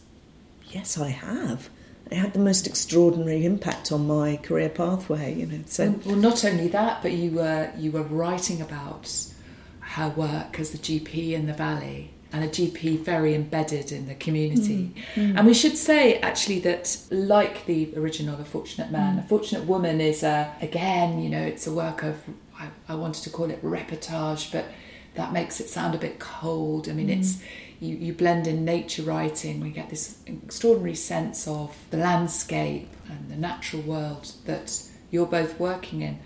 Yes, 0.68 0.98
I 0.98 1.08
have 1.08 1.70
it 2.10 2.16
had 2.16 2.32
the 2.32 2.38
most 2.38 2.66
extraordinary 2.66 3.44
impact 3.44 3.90
on 3.90 4.06
my 4.06 4.36
career 4.36 4.68
pathway. 4.68 5.34
You 5.34 5.46
know, 5.46 5.60
so 5.66 5.94
well, 6.04 6.16
not 6.16 6.44
only 6.44 6.68
that, 6.68 7.02
but 7.02 7.12
you 7.12 7.32
were 7.32 7.70
you 7.76 7.90
were 7.90 8.02
writing 8.02 8.60
about 8.60 9.12
her 9.80 10.08
work 10.10 10.58
as 10.58 10.70
the 10.70 10.78
GP 10.78 11.32
in 11.32 11.46
the 11.46 11.52
valley 11.52 12.10
and 12.32 12.44
a 12.44 12.48
GP 12.48 13.00
very 13.00 13.34
embedded 13.34 13.92
in 13.92 14.08
the 14.08 14.14
community. 14.14 14.92
Mm, 15.14 15.32
mm. 15.32 15.38
And 15.38 15.46
we 15.46 15.54
should 15.54 15.76
say 15.76 16.18
actually 16.18 16.58
that, 16.60 16.98
like 17.10 17.66
the 17.66 17.96
original 17.96 18.40
A 18.40 18.44
Fortunate 18.44 18.90
Man, 18.90 19.16
mm. 19.16 19.24
A 19.24 19.28
Fortunate 19.28 19.64
Woman 19.64 20.00
is 20.00 20.22
a, 20.22 20.52
again, 20.60 21.20
you 21.20 21.28
know, 21.30 21.40
it's 21.40 21.66
a 21.66 21.72
work 21.72 22.02
of 22.02 22.16
I, 22.58 22.68
I 22.88 22.94
wanted 22.94 23.22
to 23.24 23.30
call 23.30 23.50
it 23.50 23.62
reportage, 23.62 24.50
but 24.50 24.66
that 25.14 25.32
makes 25.32 25.60
it 25.60 25.68
sound 25.68 25.94
a 25.94 25.98
bit 25.98 26.18
cold. 26.18 26.88
I 26.88 26.92
mean, 26.92 27.10
it's 27.10 27.36
mm 27.36 27.42
you, 27.80 27.96
you 27.96 28.12
blend 28.12 28.46
in 28.46 28.64
nature 28.64 29.02
writing, 29.02 29.60
we 29.60 29.70
get 29.70 29.90
this 29.90 30.18
extraordinary 30.26 30.94
sense 30.94 31.46
of 31.46 31.76
the 31.90 31.96
landscape 31.96 32.88
and 33.08 33.30
the 33.30 33.36
natural 33.36 33.82
world 33.82 34.32
that 34.46 34.82
you're 35.10 35.26
both 35.26 35.58
working 35.60 36.02
in. 36.02 36.18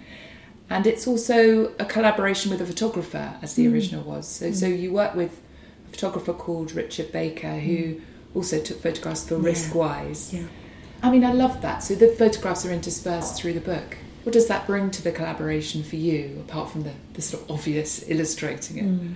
And 0.68 0.86
it's 0.86 1.06
also 1.06 1.74
a 1.80 1.84
collaboration 1.84 2.50
with 2.50 2.60
a 2.60 2.66
photographer, 2.66 3.34
as 3.42 3.54
the 3.54 3.66
mm. 3.66 3.72
original 3.72 4.04
was. 4.04 4.28
So, 4.28 4.46
mm. 4.46 4.54
so 4.54 4.66
you 4.66 4.92
work 4.92 5.14
with 5.16 5.40
a 5.88 5.90
photographer 5.90 6.32
called 6.32 6.72
Richard 6.72 7.10
Baker, 7.10 7.58
who 7.58 7.76
mm. 7.76 8.00
also 8.34 8.60
took 8.62 8.80
photographs 8.80 9.28
for 9.28 9.34
yeah. 9.34 9.50
Riskwise. 9.50 10.32
Yeah. 10.32 10.46
I 11.02 11.10
mean, 11.10 11.24
I 11.24 11.32
love 11.32 11.60
that. 11.62 11.82
So 11.82 11.94
the 11.96 12.08
photographs 12.08 12.64
are 12.64 12.70
interspersed 12.70 13.40
through 13.40 13.54
the 13.54 13.60
book. 13.60 13.96
What 14.22 14.32
does 14.32 14.48
that 14.48 14.66
bring 14.66 14.90
to 14.90 15.02
the 15.02 15.12
collaboration 15.12 15.82
for 15.82 15.96
you, 15.96 16.44
apart 16.46 16.70
from 16.70 16.82
the, 16.82 16.92
the 17.14 17.22
sort 17.22 17.44
of 17.44 17.50
obvious 17.50 18.04
illustrating 18.08 18.76
it? 18.76 18.84
Mm. 18.84 19.14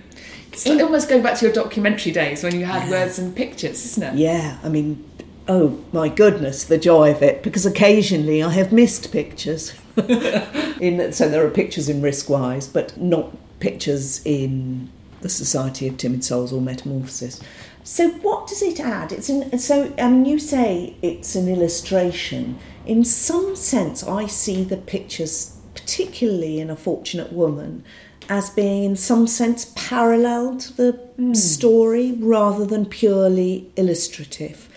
It's 0.51 0.65
like 0.65 0.81
almost 0.81 1.09
going 1.09 1.21
back 1.21 1.37
to 1.39 1.45
your 1.45 1.53
documentary 1.53 2.11
days 2.11 2.43
when 2.43 2.59
you 2.59 2.65
had 2.65 2.85
yeah. 2.85 2.91
words 2.91 3.19
and 3.19 3.35
pictures, 3.35 3.85
isn't 3.85 4.03
it? 4.03 4.15
Yeah, 4.15 4.57
I 4.63 4.69
mean, 4.69 5.07
oh 5.47 5.83
my 5.93 6.09
goodness, 6.09 6.63
the 6.63 6.77
joy 6.77 7.11
of 7.11 7.21
it, 7.21 7.43
because 7.43 7.65
occasionally 7.65 8.41
I 8.41 8.49
have 8.49 8.71
missed 8.71 9.11
pictures. 9.11 9.73
in 9.97 11.13
So 11.13 11.29
there 11.29 11.45
are 11.45 11.51
pictures 11.51 11.87
in 11.87 12.01
Riskwise, 12.01 12.71
but 12.71 12.99
not 12.99 13.31
pictures 13.59 14.21
in 14.25 14.89
the 15.21 15.29
Society 15.29 15.87
of 15.87 15.97
Timid 15.97 16.23
Souls 16.23 16.51
or 16.51 16.61
Metamorphosis. 16.61 17.41
So 17.83 18.09
what 18.09 18.47
does 18.47 18.61
it 18.61 18.79
add? 18.79 19.11
It's 19.11 19.29
an, 19.29 19.57
so 19.59 19.93
um, 19.97 20.25
you 20.25 20.39
say 20.39 20.95
it's 21.01 21.35
an 21.35 21.47
illustration 21.47 22.57
in 22.85 23.03
some 23.03 23.55
sense, 23.55 24.03
I 24.03 24.27
see 24.27 24.63
the 24.63 24.77
pictures, 24.77 25.57
particularly 25.73 26.59
in 26.59 26.69
A 26.69 26.75
Fortunate 26.75 27.31
Woman, 27.33 27.83
as 28.29 28.49
being 28.49 28.83
in 28.83 28.95
some 28.95 29.27
sense 29.27 29.71
parallel 29.75 30.57
to 30.57 30.73
the 30.73 30.99
mm. 31.19 31.35
story 31.35 32.13
rather 32.13 32.65
than 32.65 32.85
purely 32.85 33.71
illustrative. 33.75 34.69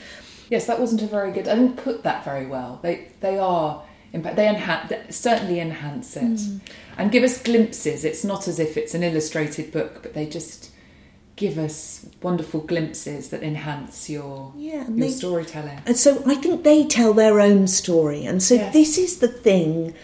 Yes, 0.50 0.66
that 0.66 0.80
wasn't 0.80 1.02
a 1.02 1.06
very 1.06 1.32
good. 1.32 1.48
I 1.48 1.54
didn't 1.54 1.76
put 1.76 2.02
that 2.04 2.24
very 2.24 2.46
well. 2.46 2.80
They 2.82 3.08
they 3.20 3.38
are. 3.38 3.84
They 4.12 4.48
enhance 4.48 5.14
certainly 5.14 5.60
enhance 5.60 6.16
it 6.16 6.22
mm. 6.22 6.60
and 6.96 7.12
give 7.12 7.22
us 7.22 7.42
glimpses. 7.42 8.06
It's 8.06 8.24
not 8.24 8.48
as 8.48 8.58
if 8.58 8.78
it's 8.78 8.94
an 8.94 9.02
illustrated 9.02 9.70
book, 9.70 10.02
but 10.02 10.14
they 10.14 10.24
just 10.24 10.70
give 11.38 11.56
us 11.56 12.04
wonderful 12.20 12.60
glimpses 12.60 13.30
that 13.30 13.42
enhance 13.42 14.10
your 14.10 14.52
yeah, 14.56 14.86
your 14.88 14.98
they, 14.98 15.10
storytelling. 15.10 15.80
And 15.86 15.96
so 15.96 16.22
I 16.26 16.34
think 16.34 16.64
they 16.64 16.84
tell 16.84 17.14
their 17.14 17.40
own 17.40 17.68
story, 17.68 18.24
and 18.24 18.42
so 18.42 18.56
yes. 18.56 18.72
this 18.72 18.98
is 18.98 19.18
the 19.20 19.28
thing 19.28 19.94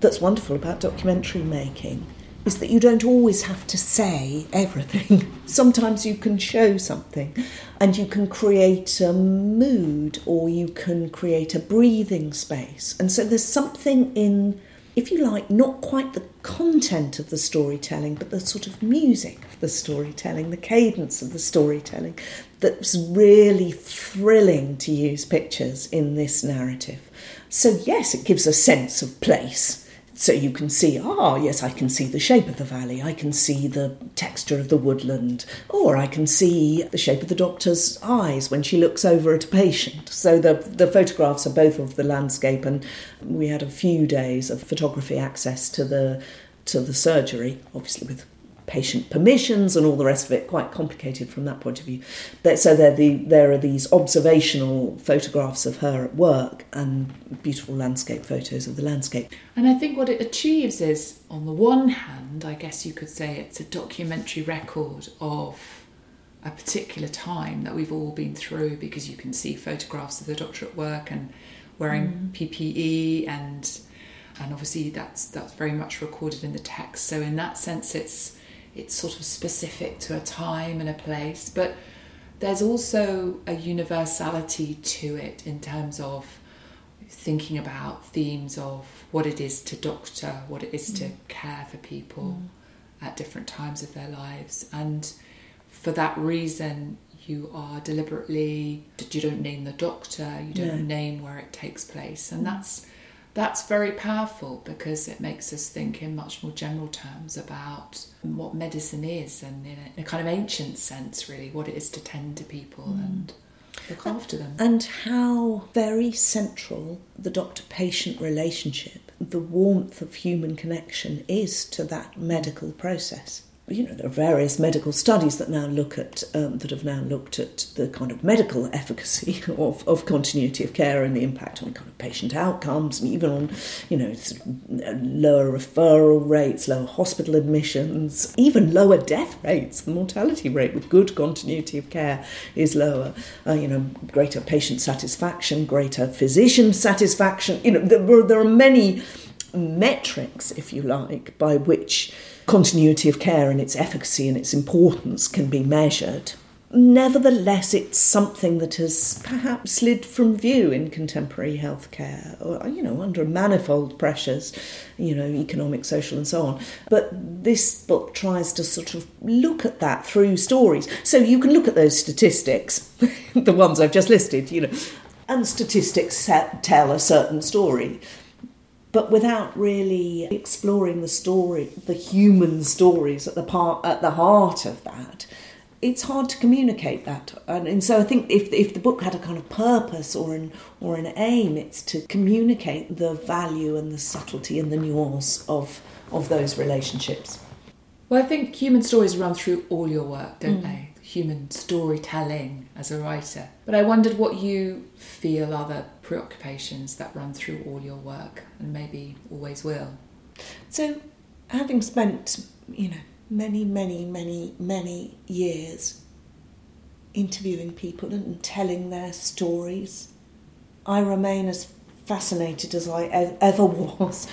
that's 0.00 0.20
wonderful 0.20 0.56
about 0.56 0.80
documentary 0.80 1.42
making 1.42 2.04
is 2.44 2.58
that 2.58 2.70
you 2.70 2.80
don't 2.80 3.04
always 3.04 3.42
have 3.42 3.64
to 3.68 3.78
say 3.78 4.46
everything. 4.52 5.32
Sometimes 5.46 6.04
you 6.04 6.16
can 6.16 6.38
show 6.38 6.76
something 6.76 7.36
and 7.80 7.96
you 7.96 8.04
can 8.04 8.26
create 8.26 9.00
a 9.00 9.12
mood 9.12 10.18
or 10.26 10.48
you 10.48 10.66
can 10.66 11.08
create 11.08 11.54
a 11.54 11.60
breathing 11.60 12.32
space. 12.32 12.96
And 12.98 13.12
so 13.12 13.24
there's 13.24 13.44
something 13.44 14.12
in 14.16 14.60
if 14.94 15.10
you 15.10 15.24
like, 15.24 15.48
not 15.48 15.80
quite 15.80 16.12
the 16.12 16.22
content 16.42 17.18
of 17.18 17.30
the 17.30 17.38
storytelling, 17.38 18.14
but 18.14 18.30
the 18.30 18.40
sort 18.40 18.66
of 18.66 18.82
music 18.82 19.42
of 19.44 19.60
the 19.60 19.68
storytelling, 19.68 20.50
the 20.50 20.56
cadence 20.56 21.22
of 21.22 21.32
the 21.32 21.38
storytelling, 21.38 22.18
that's 22.60 22.94
really 22.94 23.72
thrilling 23.72 24.76
to 24.78 24.92
use 24.92 25.24
pictures 25.24 25.86
in 25.86 26.14
this 26.14 26.44
narrative. 26.44 27.10
So, 27.48 27.80
yes, 27.84 28.14
it 28.14 28.24
gives 28.24 28.46
a 28.46 28.52
sense 28.52 29.02
of 29.02 29.20
place 29.20 29.81
so 30.22 30.30
you 30.30 30.52
can 30.52 30.70
see, 30.70 31.00
ah, 31.02 31.34
yes, 31.34 31.64
I 31.64 31.70
can 31.70 31.88
see 31.88 32.04
the 32.04 32.20
shape 32.20 32.46
of 32.46 32.56
the 32.56 32.62
valley, 32.62 33.02
I 33.02 33.12
can 33.12 33.32
see 33.32 33.66
the 33.66 33.96
texture 34.14 34.56
of 34.60 34.68
the 34.68 34.76
woodland, 34.76 35.44
or 35.68 35.96
I 35.96 36.06
can 36.06 36.28
see 36.28 36.84
the 36.84 36.96
shape 36.96 37.22
of 37.22 37.28
the 37.28 37.34
doctor's 37.34 37.98
eyes 38.04 38.48
when 38.48 38.62
she 38.62 38.76
looks 38.76 39.04
over 39.04 39.34
at 39.34 39.42
a 39.42 39.48
patient. 39.48 40.08
So 40.10 40.38
the, 40.38 40.54
the 40.54 40.86
photographs 40.86 41.44
are 41.48 41.52
both 41.52 41.80
of 41.80 41.96
the 41.96 42.04
landscape, 42.04 42.64
and 42.64 42.86
we 43.20 43.48
had 43.48 43.64
a 43.64 43.68
few 43.68 44.06
days 44.06 44.48
of 44.48 44.62
photography 44.62 45.18
access 45.18 45.68
to 45.70 45.84
the 45.84 46.22
to 46.66 46.78
the 46.78 46.94
surgery, 46.94 47.58
obviously 47.74 48.06
with 48.06 48.24
patient 48.66 49.10
permissions 49.10 49.76
and 49.76 49.84
all 49.84 49.96
the 49.96 50.04
rest 50.04 50.26
of 50.26 50.32
it, 50.32 50.46
quite 50.46 50.70
complicated 50.70 51.28
from 51.28 51.44
that 51.44 51.60
point 51.60 51.80
of 51.80 51.86
view. 51.86 52.00
So 52.56 52.76
there, 52.76 52.94
the, 52.94 53.16
there 53.16 53.50
are 53.52 53.58
these 53.58 53.92
observational 53.92 54.98
photographs 54.98 55.66
of 55.66 55.78
her 55.78 56.04
at 56.04 56.14
work 56.14 56.64
and 56.72 57.42
beautiful 57.42 57.74
landscape 57.74 58.24
photos 58.24 58.66
of 58.66 58.76
the 58.76 58.82
landscape. 58.82 59.32
And 59.56 59.66
I 59.66 59.74
think 59.74 59.98
what 59.98 60.08
it 60.08 60.20
achieves 60.20 60.80
is, 60.80 61.20
on 61.28 61.46
the 61.46 61.52
one 61.52 61.88
hand, 61.88 62.44
I 62.44 62.54
guess 62.54 62.86
you 62.86 62.92
could 62.92 63.08
say 63.08 63.36
it's 63.36 63.60
a 63.60 63.64
documentary 63.64 64.42
record 64.42 65.08
of 65.20 65.82
a 66.44 66.50
particular 66.50 67.08
time 67.08 67.64
that 67.64 67.74
we've 67.74 67.92
all 67.92 68.10
been 68.10 68.34
through 68.34 68.76
because 68.76 69.08
you 69.08 69.16
can 69.16 69.32
see 69.32 69.54
photographs 69.54 70.20
of 70.20 70.26
the 70.26 70.34
doctor 70.34 70.66
at 70.66 70.76
work 70.76 71.10
and 71.10 71.32
wearing 71.78 72.32
mm. 72.34 72.48
PPE 72.48 73.28
and 73.28 73.80
and 74.40 74.52
obviously 74.52 74.90
that's 74.90 75.26
that's 75.26 75.52
very 75.54 75.72
much 75.72 76.00
recorded 76.00 76.42
in 76.42 76.52
the 76.52 76.58
text 76.58 77.04
so 77.06 77.20
in 77.20 77.36
that 77.36 77.56
sense 77.56 77.94
it's 77.94 78.36
it's 78.74 78.94
sort 78.94 79.18
of 79.18 79.24
specific 79.24 79.98
to 80.00 80.16
a 80.16 80.20
time 80.20 80.80
and 80.80 80.88
a 80.88 80.94
place, 80.94 81.50
but 81.50 81.74
there's 82.40 82.62
also 82.62 83.40
a 83.46 83.54
universality 83.54 84.74
to 84.82 85.16
it 85.16 85.46
in 85.46 85.60
terms 85.60 86.00
of 86.00 86.26
thinking 87.08 87.58
about 87.58 88.04
themes 88.06 88.58
of 88.58 89.04
what 89.12 89.26
it 89.26 89.40
is 89.40 89.62
to 89.62 89.76
doctor, 89.76 90.42
what 90.48 90.62
it 90.62 90.74
is 90.74 90.90
mm. 90.90 90.98
to 90.98 91.10
care 91.28 91.66
for 91.70 91.76
people 91.76 92.38
mm. 92.40 93.06
at 93.06 93.16
different 93.16 93.46
times 93.46 93.82
of 93.82 93.94
their 93.94 94.08
lives. 94.08 94.68
And 94.72 95.12
for 95.68 95.92
that 95.92 96.16
reason, 96.18 96.96
you 97.26 97.50
are 97.54 97.78
deliberately, 97.80 98.84
you 99.10 99.20
don't 99.20 99.40
name 99.40 99.64
the 99.64 99.72
doctor, 99.72 100.42
you 100.44 100.54
don't 100.54 100.80
no. 100.80 100.96
name 100.96 101.22
where 101.22 101.38
it 101.38 101.52
takes 101.52 101.84
place. 101.84 102.32
And 102.32 102.42
mm. 102.42 102.50
that's 102.50 102.86
that's 103.34 103.66
very 103.66 103.92
powerful 103.92 104.60
because 104.64 105.08
it 105.08 105.20
makes 105.20 105.52
us 105.52 105.68
think 105.68 106.02
in 106.02 106.14
much 106.14 106.42
more 106.42 106.52
general 106.52 106.88
terms 106.88 107.36
about 107.36 108.04
what 108.22 108.54
medicine 108.54 109.04
is 109.04 109.42
and 109.42 109.66
in 109.66 109.72
a, 109.72 109.92
in 109.96 110.02
a 110.02 110.06
kind 110.06 110.26
of 110.26 110.32
ancient 110.32 110.78
sense 110.78 111.28
really 111.28 111.50
what 111.50 111.68
it 111.68 111.74
is 111.74 111.88
to 111.90 112.00
tend 112.02 112.36
to 112.36 112.44
people 112.44 112.84
mm. 112.84 113.04
and 113.04 113.32
look 113.88 114.06
after 114.06 114.36
them 114.36 114.54
and 114.58 114.84
how 115.04 115.64
very 115.72 116.12
central 116.12 117.00
the 117.18 117.30
doctor 117.30 117.62
patient 117.68 118.20
relationship 118.20 119.10
the 119.20 119.38
warmth 119.38 120.02
of 120.02 120.14
human 120.14 120.54
connection 120.54 121.24
is 121.26 121.64
to 121.64 121.84
that 121.84 122.18
medical 122.18 122.70
process 122.72 123.42
you 123.68 123.84
know, 123.84 123.94
there 123.94 124.06
are 124.06 124.10
various 124.10 124.58
medical 124.58 124.90
studies 124.90 125.38
that 125.38 125.48
now 125.48 125.66
look 125.66 125.96
at 125.96 126.24
um, 126.34 126.58
that 126.58 126.72
have 126.72 126.84
now 126.84 127.00
looked 127.00 127.38
at 127.38 127.66
the 127.76 127.86
kind 127.86 128.10
of 128.10 128.24
medical 128.24 128.66
efficacy 128.74 129.40
of, 129.56 129.86
of 129.86 130.04
continuity 130.04 130.64
of 130.64 130.72
care 130.72 131.04
and 131.04 131.16
the 131.16 131.22
impact 131.22 131.62
on 131.62 131.72
kind 131.72 131.88
of 131.88 131.96
patient 131.98 132.34
outcomes 132.34 133.00
and 133.00 133.12
even 133.12 133.30
on, 133.30 133.50
you 133.88 133.96
know, 133.96 134.14
lower 134.68 135.50
referral 135.50 136.28
rates, 136.28 136.66
lower 136.66 136.86
hospital 136.86 137.36
admissions, 137.36 138.34
even 138.36 138.74
lower 138.74 138.98
death 138.98 139.42
rates. 139.44 139.82
The 139.82 139.92
mortality 139.92 140.48
rate 140.48 140.74
with 140.74 140.88
good 140.88 141.14
continuity 141.14 141.78
of 141.78 141.88
care 141.88 142.24
is 142.56 142.74
lower. 142.74 143.14
Uh, 143.46 143.52
you 143.52 143.68
know, 143.68 143.86
greater 144.10 144.40
patient 144.40 144.80
satisfaction, 144.80 145.66
greater 145.66 146.08
physician 146.08 146.72
satisfaction. 146.72 147.60
You 147.62 147.70
know, 147.70 147.80
there, 147.80 148.22
there 148.24 148.40
are 148.40 148.44
many 148.44 149.02
metrics, 149.54 150.50
if 150.52 150.72
you 150.72 150.82
like, 150.82 151.36
by 151.38 151.56
which 151.56 152.12
continuity 152.46 153.08
of 153.08 153.18
care 153.18 153.50
and 153.50 153.60
its 153.60 153.76
efficacy 153.76 154.28
and 154.28 154.36
its 154.36 154.54
importance 154.54 155.28
can 155.28 155.46
be 155.46 155.62
measured. 155.62 156.32
Nevertheless, 156.74 157.74
it's 157.74 157.98
something 157.98 158.56
that 158.58 158.76
has 158.76 159.20
perhaps 159.24 159.72
slid 159.72 160.06
from 160.06 160.38
view 160.38 160.70
in 160.70 160.88
contemporary 160.88 161.58
healthcare, 161.58 162.40
you 162.74 162.82
know, 162.82 163.02
under 163.02 163.26
manifold 163.26 163.98
pressures, 163.98 164.54
you 164.96 165.14
know, 165.14 165.26
economic, 165.26 165.84
social, 165.84 166.16
and 166.16 166.26
so 166.26 166.46
on. 166.46 166.60
But 166.88 167.10
this 167.12 167.84
book 167.84 168.14
tries 168.14 168.54
to 168.54 168.64
sort 168.64 168.94
of 168.94 169.06
look 169.20 169.66
at 169.66 169.80
that 169.80 170.06
through 170.06 170.38
stories. 170.38 170.88
So 171.04 171.18
you 171.18 171.38
can 171.38 171.52
look 171.52 171.68
at 171.68 171.74
those 171.74 171.98
statistics, 171.98 172.78
the 173.34 173.52
ones 173.52 173.78
I've 173.78 173.92
just 173.92 174.08
listed, 174.08 174.50
you 174.50 174.62
know, 174.62 174.70
and 175.28 175.46
statistics 175.46 176.24
tell 176.62 176.90
a 176.90 176.98
certain 176.98 177.42
story 177.42 178.00
but 178.92 179.10
without 179.10 179.58
really 179.58 180.24
exploring 180.26 181.00
the 181.00 181.08
story, 181.08 181.70
the 181.86 181.94
human 181.94 182.62
stories 182.62 183.26
at 183.26 183.34
the 183.34 183.42
part 183.42 183.84
at 183.84 184.02
the 184.02 184.12
heart 184.12 184.66
of 184.66 184.84
that, 184.84 185.26
it's 185.80 186.02
hard 186.02 186.28
to 186.28 186.36
communicate 186.36 187.04
that. 187.06 187.34
And, 187.48 187.66
and, 187.66 187.82
so 187.82 187.98
I 187.98 188.04
think 188.04 188.30
if 188.30 188.52
if 188.52 188.74
the 188.74 188.80
book 188.80 189.02
had 189.02 189.14
a 189.14 189.18
kind 189.18 189.38
of 189.38 189.48
purpose 189.48 190.14
or 190.14 190.34
an 190.34 190.52
or 190.80 190.96
an 190.96 191.12
aim, 191.16 191.56
it's 191.56 191.82
to 191.82 192.02
communicate 192.02 192.98
the 192.98 193.14
value 193.14 193.76
and 193.76 193.90
the 193.90 193.98
subtlety 193.98 194.58
and 194.58 194.70
the 194.70 194.76
nuance 194.76 195.48
of 195.48 195.80
of 196.12 196.28
those 196.28 196.58
relationships. 196.58 197.40
Well, 198.10 198.22
I 198.22 198.26
think 198.26 198.54
human 198.54 198.82
stories 198.82 199.16
run 199.16 199.34
through 199.34 199.64
all 199.70 199.88
your 199.88 200.04
work, 200.04 200.40
don't 200.40 200.60
mm. 200.60 200.64
they? 200.64 200.91
Human 201.12 201.50
storytelling 201.50 202.70
as 202.74 202.90
a 202.90 202.98
writer. 202.98 203.50
But 203.66 203.74
I 203.74 203.82
wondered 203.82 204.16
what 204.16 204.36
you 204.36 204.88
feel 204.96 205.52
are 205.52 205.68
the 205.68 205.84
preoccupations 206.00 206.96
that 206.96 207.14
run 207.14 207.34
through 207.34 207.64
all 207.66 207.82
your 207.82 207.96
work 207.96 208.44
and 208.58 208.72
maybe 208.72 209.16
always 209.30 209.62
will. 209.62 209.98
So, 210.70 211.02
having 211.48 211.82
spent, 211.82 212.46
you 212.66 212.88
know, 212.88 213.02
many, 213.28 213.62
many, 213.62 214.06
many, 214.06 214.54
many 214.58 215.18
years 215.26 216.00
interviewing 217.12 217.72
people 217.72 218.14
and 218.14 218.42
telling 218.42 218.88
their 218.88 219.12
stories, 219.12 220.14
I 220.86 221.00
remain 221.00 221.46
as 221.46 221.74
fascinated 222.06 222.74
as 222.74 222.88
I 222.88 223.36
ever 223.38 223.66
was 223.66 224.26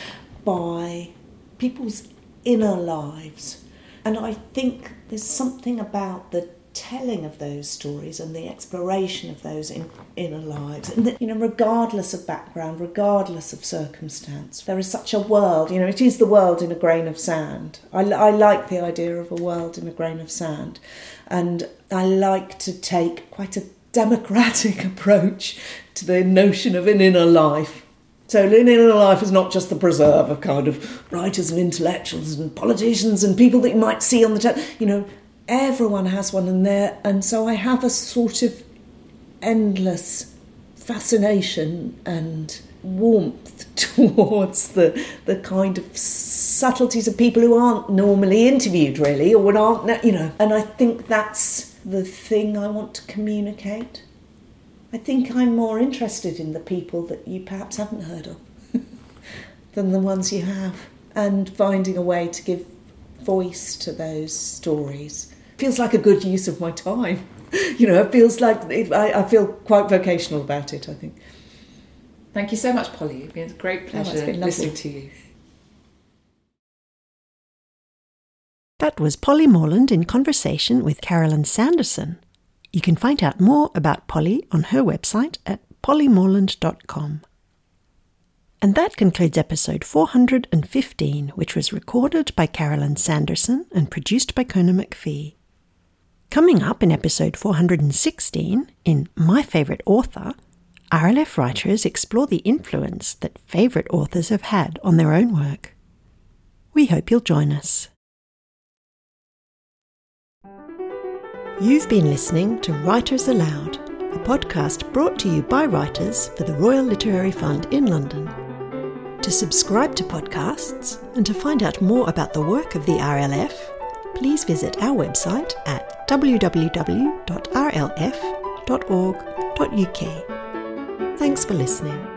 by 0.45 1.09
people's 1.57 2.07
inner 2.45 2.77
lives. 2.77 3.65
And 4.05 4.17
I 4.17 4.35
think 4.53 4.93
there's 5.09 5.23
something 5.23 5.77
about 5.77 6.31
the 6.31 6.47
telling 6.79 7.25
of 7.25 7.39
those 7.39 7.69
stories 7.69 8.21
and 8.21 8.33
the 8.33 8.47
exploration 8.47 9.29
of 9.29 9.43
those 9.43 9.69
in, 9.69 9.91
inner 10.15 10.37
lives. 10.37 10.89
And 10.89 11.05
that, 11.05 11.21
you 11.21 11.27
know, 11.27 11.35
regardless 11.35 12.13
of 12.13 12.25
background, 12.25 12.79
regardless 12.79 13.51
of 13.51 13.65
circumstance, 13.65 14.61
there 14.61 14.79
is 14.79 14.89
such 14.89 15.13
a 15.13 15.19
world. 15.19 15.71
You 15.71 15.81
know, 15.81 15.87
it 15.87 15.99
is 15.99 16.19
the 16.19 16.25
world 16.25 16.61
in 16.61 16.71
a 16.71 16.75
grain 16.75 17.09
of 17.09 17.19
sand. 17.19 17.79
I, 17.91 18.03
I 18.03 18.29
like 18.29 18.69
the 18.69 18.81
idea 18.81 19.17
of 19.17 19.29
a 19.29 19.35
world 19.35 19.77
in 19.77 19.89
a 19.89 19.91
grain 19.91 20.21
of 20.21 20.31
sand, 20.31 20.79
and 21.27 21.67
I 21.91 22.05
like 22.05 22.57
to 22.59 22.71
take 22.71 23.29
quite 23.29 23.57
a 23.57 23.65
democratic 23.91 24.85
approach 24.91 25.59
to 25.95 26.05
the 26.05 26.23
notion 26.23 26.77
of 26.77 26.87
an 26.87 27.01
inner 27.01 27.25
life. 27.25 27.85
So 28.27 28.45
an 28.45 28.53
inner 28.53 28.93
life 28.93 29.21
is 29.21 29.31
not 29.31 29.51
just 29.51 29.69
the 29.69 29.75
preserve 29.75 30.29
of 30.29 30.39
kind 30.39 30.67
of 30.67 31.11
writers 31.11 31.51
and 31.51 31.59
intellectuals 31.59 32.39
and 32.39 32.55
politicians 32.55 33.23
and 33.23 33.35
people 33.35 33.59
that 33.61 33.71
you 33.71 33.75
might 33.75 34.01
see 34.01 34.23
on 34.23 34.33
the 34.33 34.39
television. 34.39 34.75
You 34.79 34.85
know, 34.85 35.05
everyone 35.49 36.05
has 36.05 36.31
one 36.31 36.47
in 36.47 36.63
there, 36.63 36.97
and 37.03 37.25
so 37.25 37.47
I 37.47 37.55
have 37.55 37.83
a 37.83 37.89
sort 37.89 38.43
of 38.43 38.63
endless 39.41 40.35
fascination 40.75 41.99
and 42.05 42.61
warmth 42.83 43.75
towards 43.75 44.69
the 44.69 45.05
the 45.25 45.35
kind 45.37 45.77
of 45.77 45.97
subtleties 45.97 47.07
of 47.07 47.17
people 47.17 47.41
who 47.41 47.57
aren't 47.57 47.89
normally 47.89 48.47
interviewed 48.47 48.97
really 48.99 49.33
or 49.33 49.57
aren't 49.57 50.03
you 50.03 50.11
know. 50.11 50.31
And 50.39 50.53
I 50.53 50.61
think 50.61 51.07
that's 51.07 51.73
the 51.83 52.03
thing 52.03 52.57
I 52.57 52.67
want 52.67 52.93
to 52.95 53.01
communicate. 53.03 54.03
I 54.93 54.97
think 54.97 55.35
I'm 55.35 55.55
more 55.55 55.79
interested 55.79 56.39
in 56.39 56.53
the 56.53 56.59
people 56.59 57.03
that 57.07 57.27
you 57.27 57.41
perhaps 57.41 57.77
haven't 57.77 58.03
heard 58.03 58.27
of 58.27 58.37
than 59.73 59.91
the 59.91 59.99
ones 59.99 60.31
you 60.31 60.43
have 60.43 60.87
and 61.15 61.49
finding 61.49 61.97
a 61.97 62.01
way 62.01 62.27
to 62.27 62.43
give 62.43 62.65
voice 63.21 63.75
to 63.75 63.91
those 63.91 64.35
stories 64.35 65.33
feels 65.59 65.77
like 65.77 65.93
a 65.93 65.97
good 65.97 66.23
use 66.23 66.47
of 66.47 66.59
my 66.59 66.71
time. 66.71 67.27
you 67.77 67.87
know, 67.87 68.01
it 68.01 68.11
feels 68.11 68.39
like 68.39 68.63
it, 68.69 68.91
I, 68.93 69.21
I, 69.21 69.27
feel 69.27 69.47
quite 69.47 69.89
vocational 69.89 70.41
about 70.41 70.73
it, 70.73 70.87
I 70.87 70.93
think. 70.93 71.15
Thank 72.33 72.51
you 72.51 72.57
so 72.57 72.71
much, 72.71 72.93
Polly. 72.93 73.23
It's 73.23 73.33
been 73.33 73.51
a 73.51 73.53
great 73.53 73.83
oh, 73.87 73.89
pleasure 73.89 74.25
oh, 74.27 74.31
listening 74.31 74.75
to 74.75 74.89
you. 74.89 75.09
That 78.79 78.99
was 78.99 79.15
Polly 79.15 79.47
Morland 79.47 79.91
in 79.91 80.05
conversation 80.05 80.83
with 80.83 81.01
Caroline 81.01 81.43
Sanderson. 81.43 82.19
You 82.71 82.81
can 82.81 82.95
find 82.95 83.21
out 83.23 83.39
more 83.39 83.71
about 83.75 84.07
Polly 84.07 84.45
on 84.51 84.63
her 84.63 84.83
website 84.83 85.37
at 85.45 85.59
pollymorland.com. 85.81 87.21
And 88.61 88.75
that 88.75 88.95
concludes 88.95 89.37
episode 89.37 89.83
415, 89.83 91.29
which 91.29 91.55
was 91.55 91.73
recorded 91.73 92.35
by 92.35 92.45
Caroline 92.45 92.97
Sanderson 92.97 93.65
and 93.71 93.89
produced 93.89 94.35
by 94.35 94.43
Kona 94.43 94.73
Macphee. 94.73 95.35
Coming 96.31 96.61
up 96.61 96.83
in 96.83 96.91
episode 96.91 97.35
416, 97.35 98.69
in 98.85 99.09
My 99.15 99.41
Favourite 99.41 99.81
Author, 99.87 100.35
RLF 100.91 101.37
writers 101.37 101.85
explore 101.85 102.27
the 102.27 102.37
influence 102.37 103.15
that 103.15 103.39
favourite 103.47 103.87
authors 103.89 104.29
have 104.29 104.43
had 104.43 104.77
on 104.83 104.97
their 104.97 105.11
own 105.11 105.33
work. 105.33 105.75
We 106.71 106.85
hope 106.85 107.09
you'll 107.09 107.21
join 107.21 107.51
us. 107.51 107.89
You've 111.59 111.89
been 111.89 112.11
listening 112.11 112.61
to 112.61 112.73
Writers 112.73 113.27
Aloud, 113.27 113.77
a 114.13 114.19
podcast 114.19 114.93
brought 114.93 115.17
to 115.19 115.33
you 115.33 115.41
by 115.41 115.65
writers 115.65 116.27
for 116.37 116.43
the 116.43 116.53
Royal 116.53 116.85
Literary 116.85 117.31
Fund 117.31 117.65
in 117.71 117.87
London. 117.87 118.27
To 119.23 119.31
subscribe 119.31 119.95
to 119.95 120.03
podcasts 120.03 121.01
and 121.15 121.25
to 121.25 121.33
find 121.33 121.63
out 121.63 121.81
more 121.81 122.07
about 122.07 122.33
the 122.33 122.41
work 122.41 122.75
of 122.75 122.85
the 122.85 122.99
RLF, 122.99 123.55
please 124.13 124.43
visit 124.43 124.77
our 124.83 124.95
website 124.95 125.53
at 125.65 125.98
www.rlf.org.uk. 126.09 126.79
Thanks 131.19 131.45
for 131.45 131.53
listening. 131.53 132.08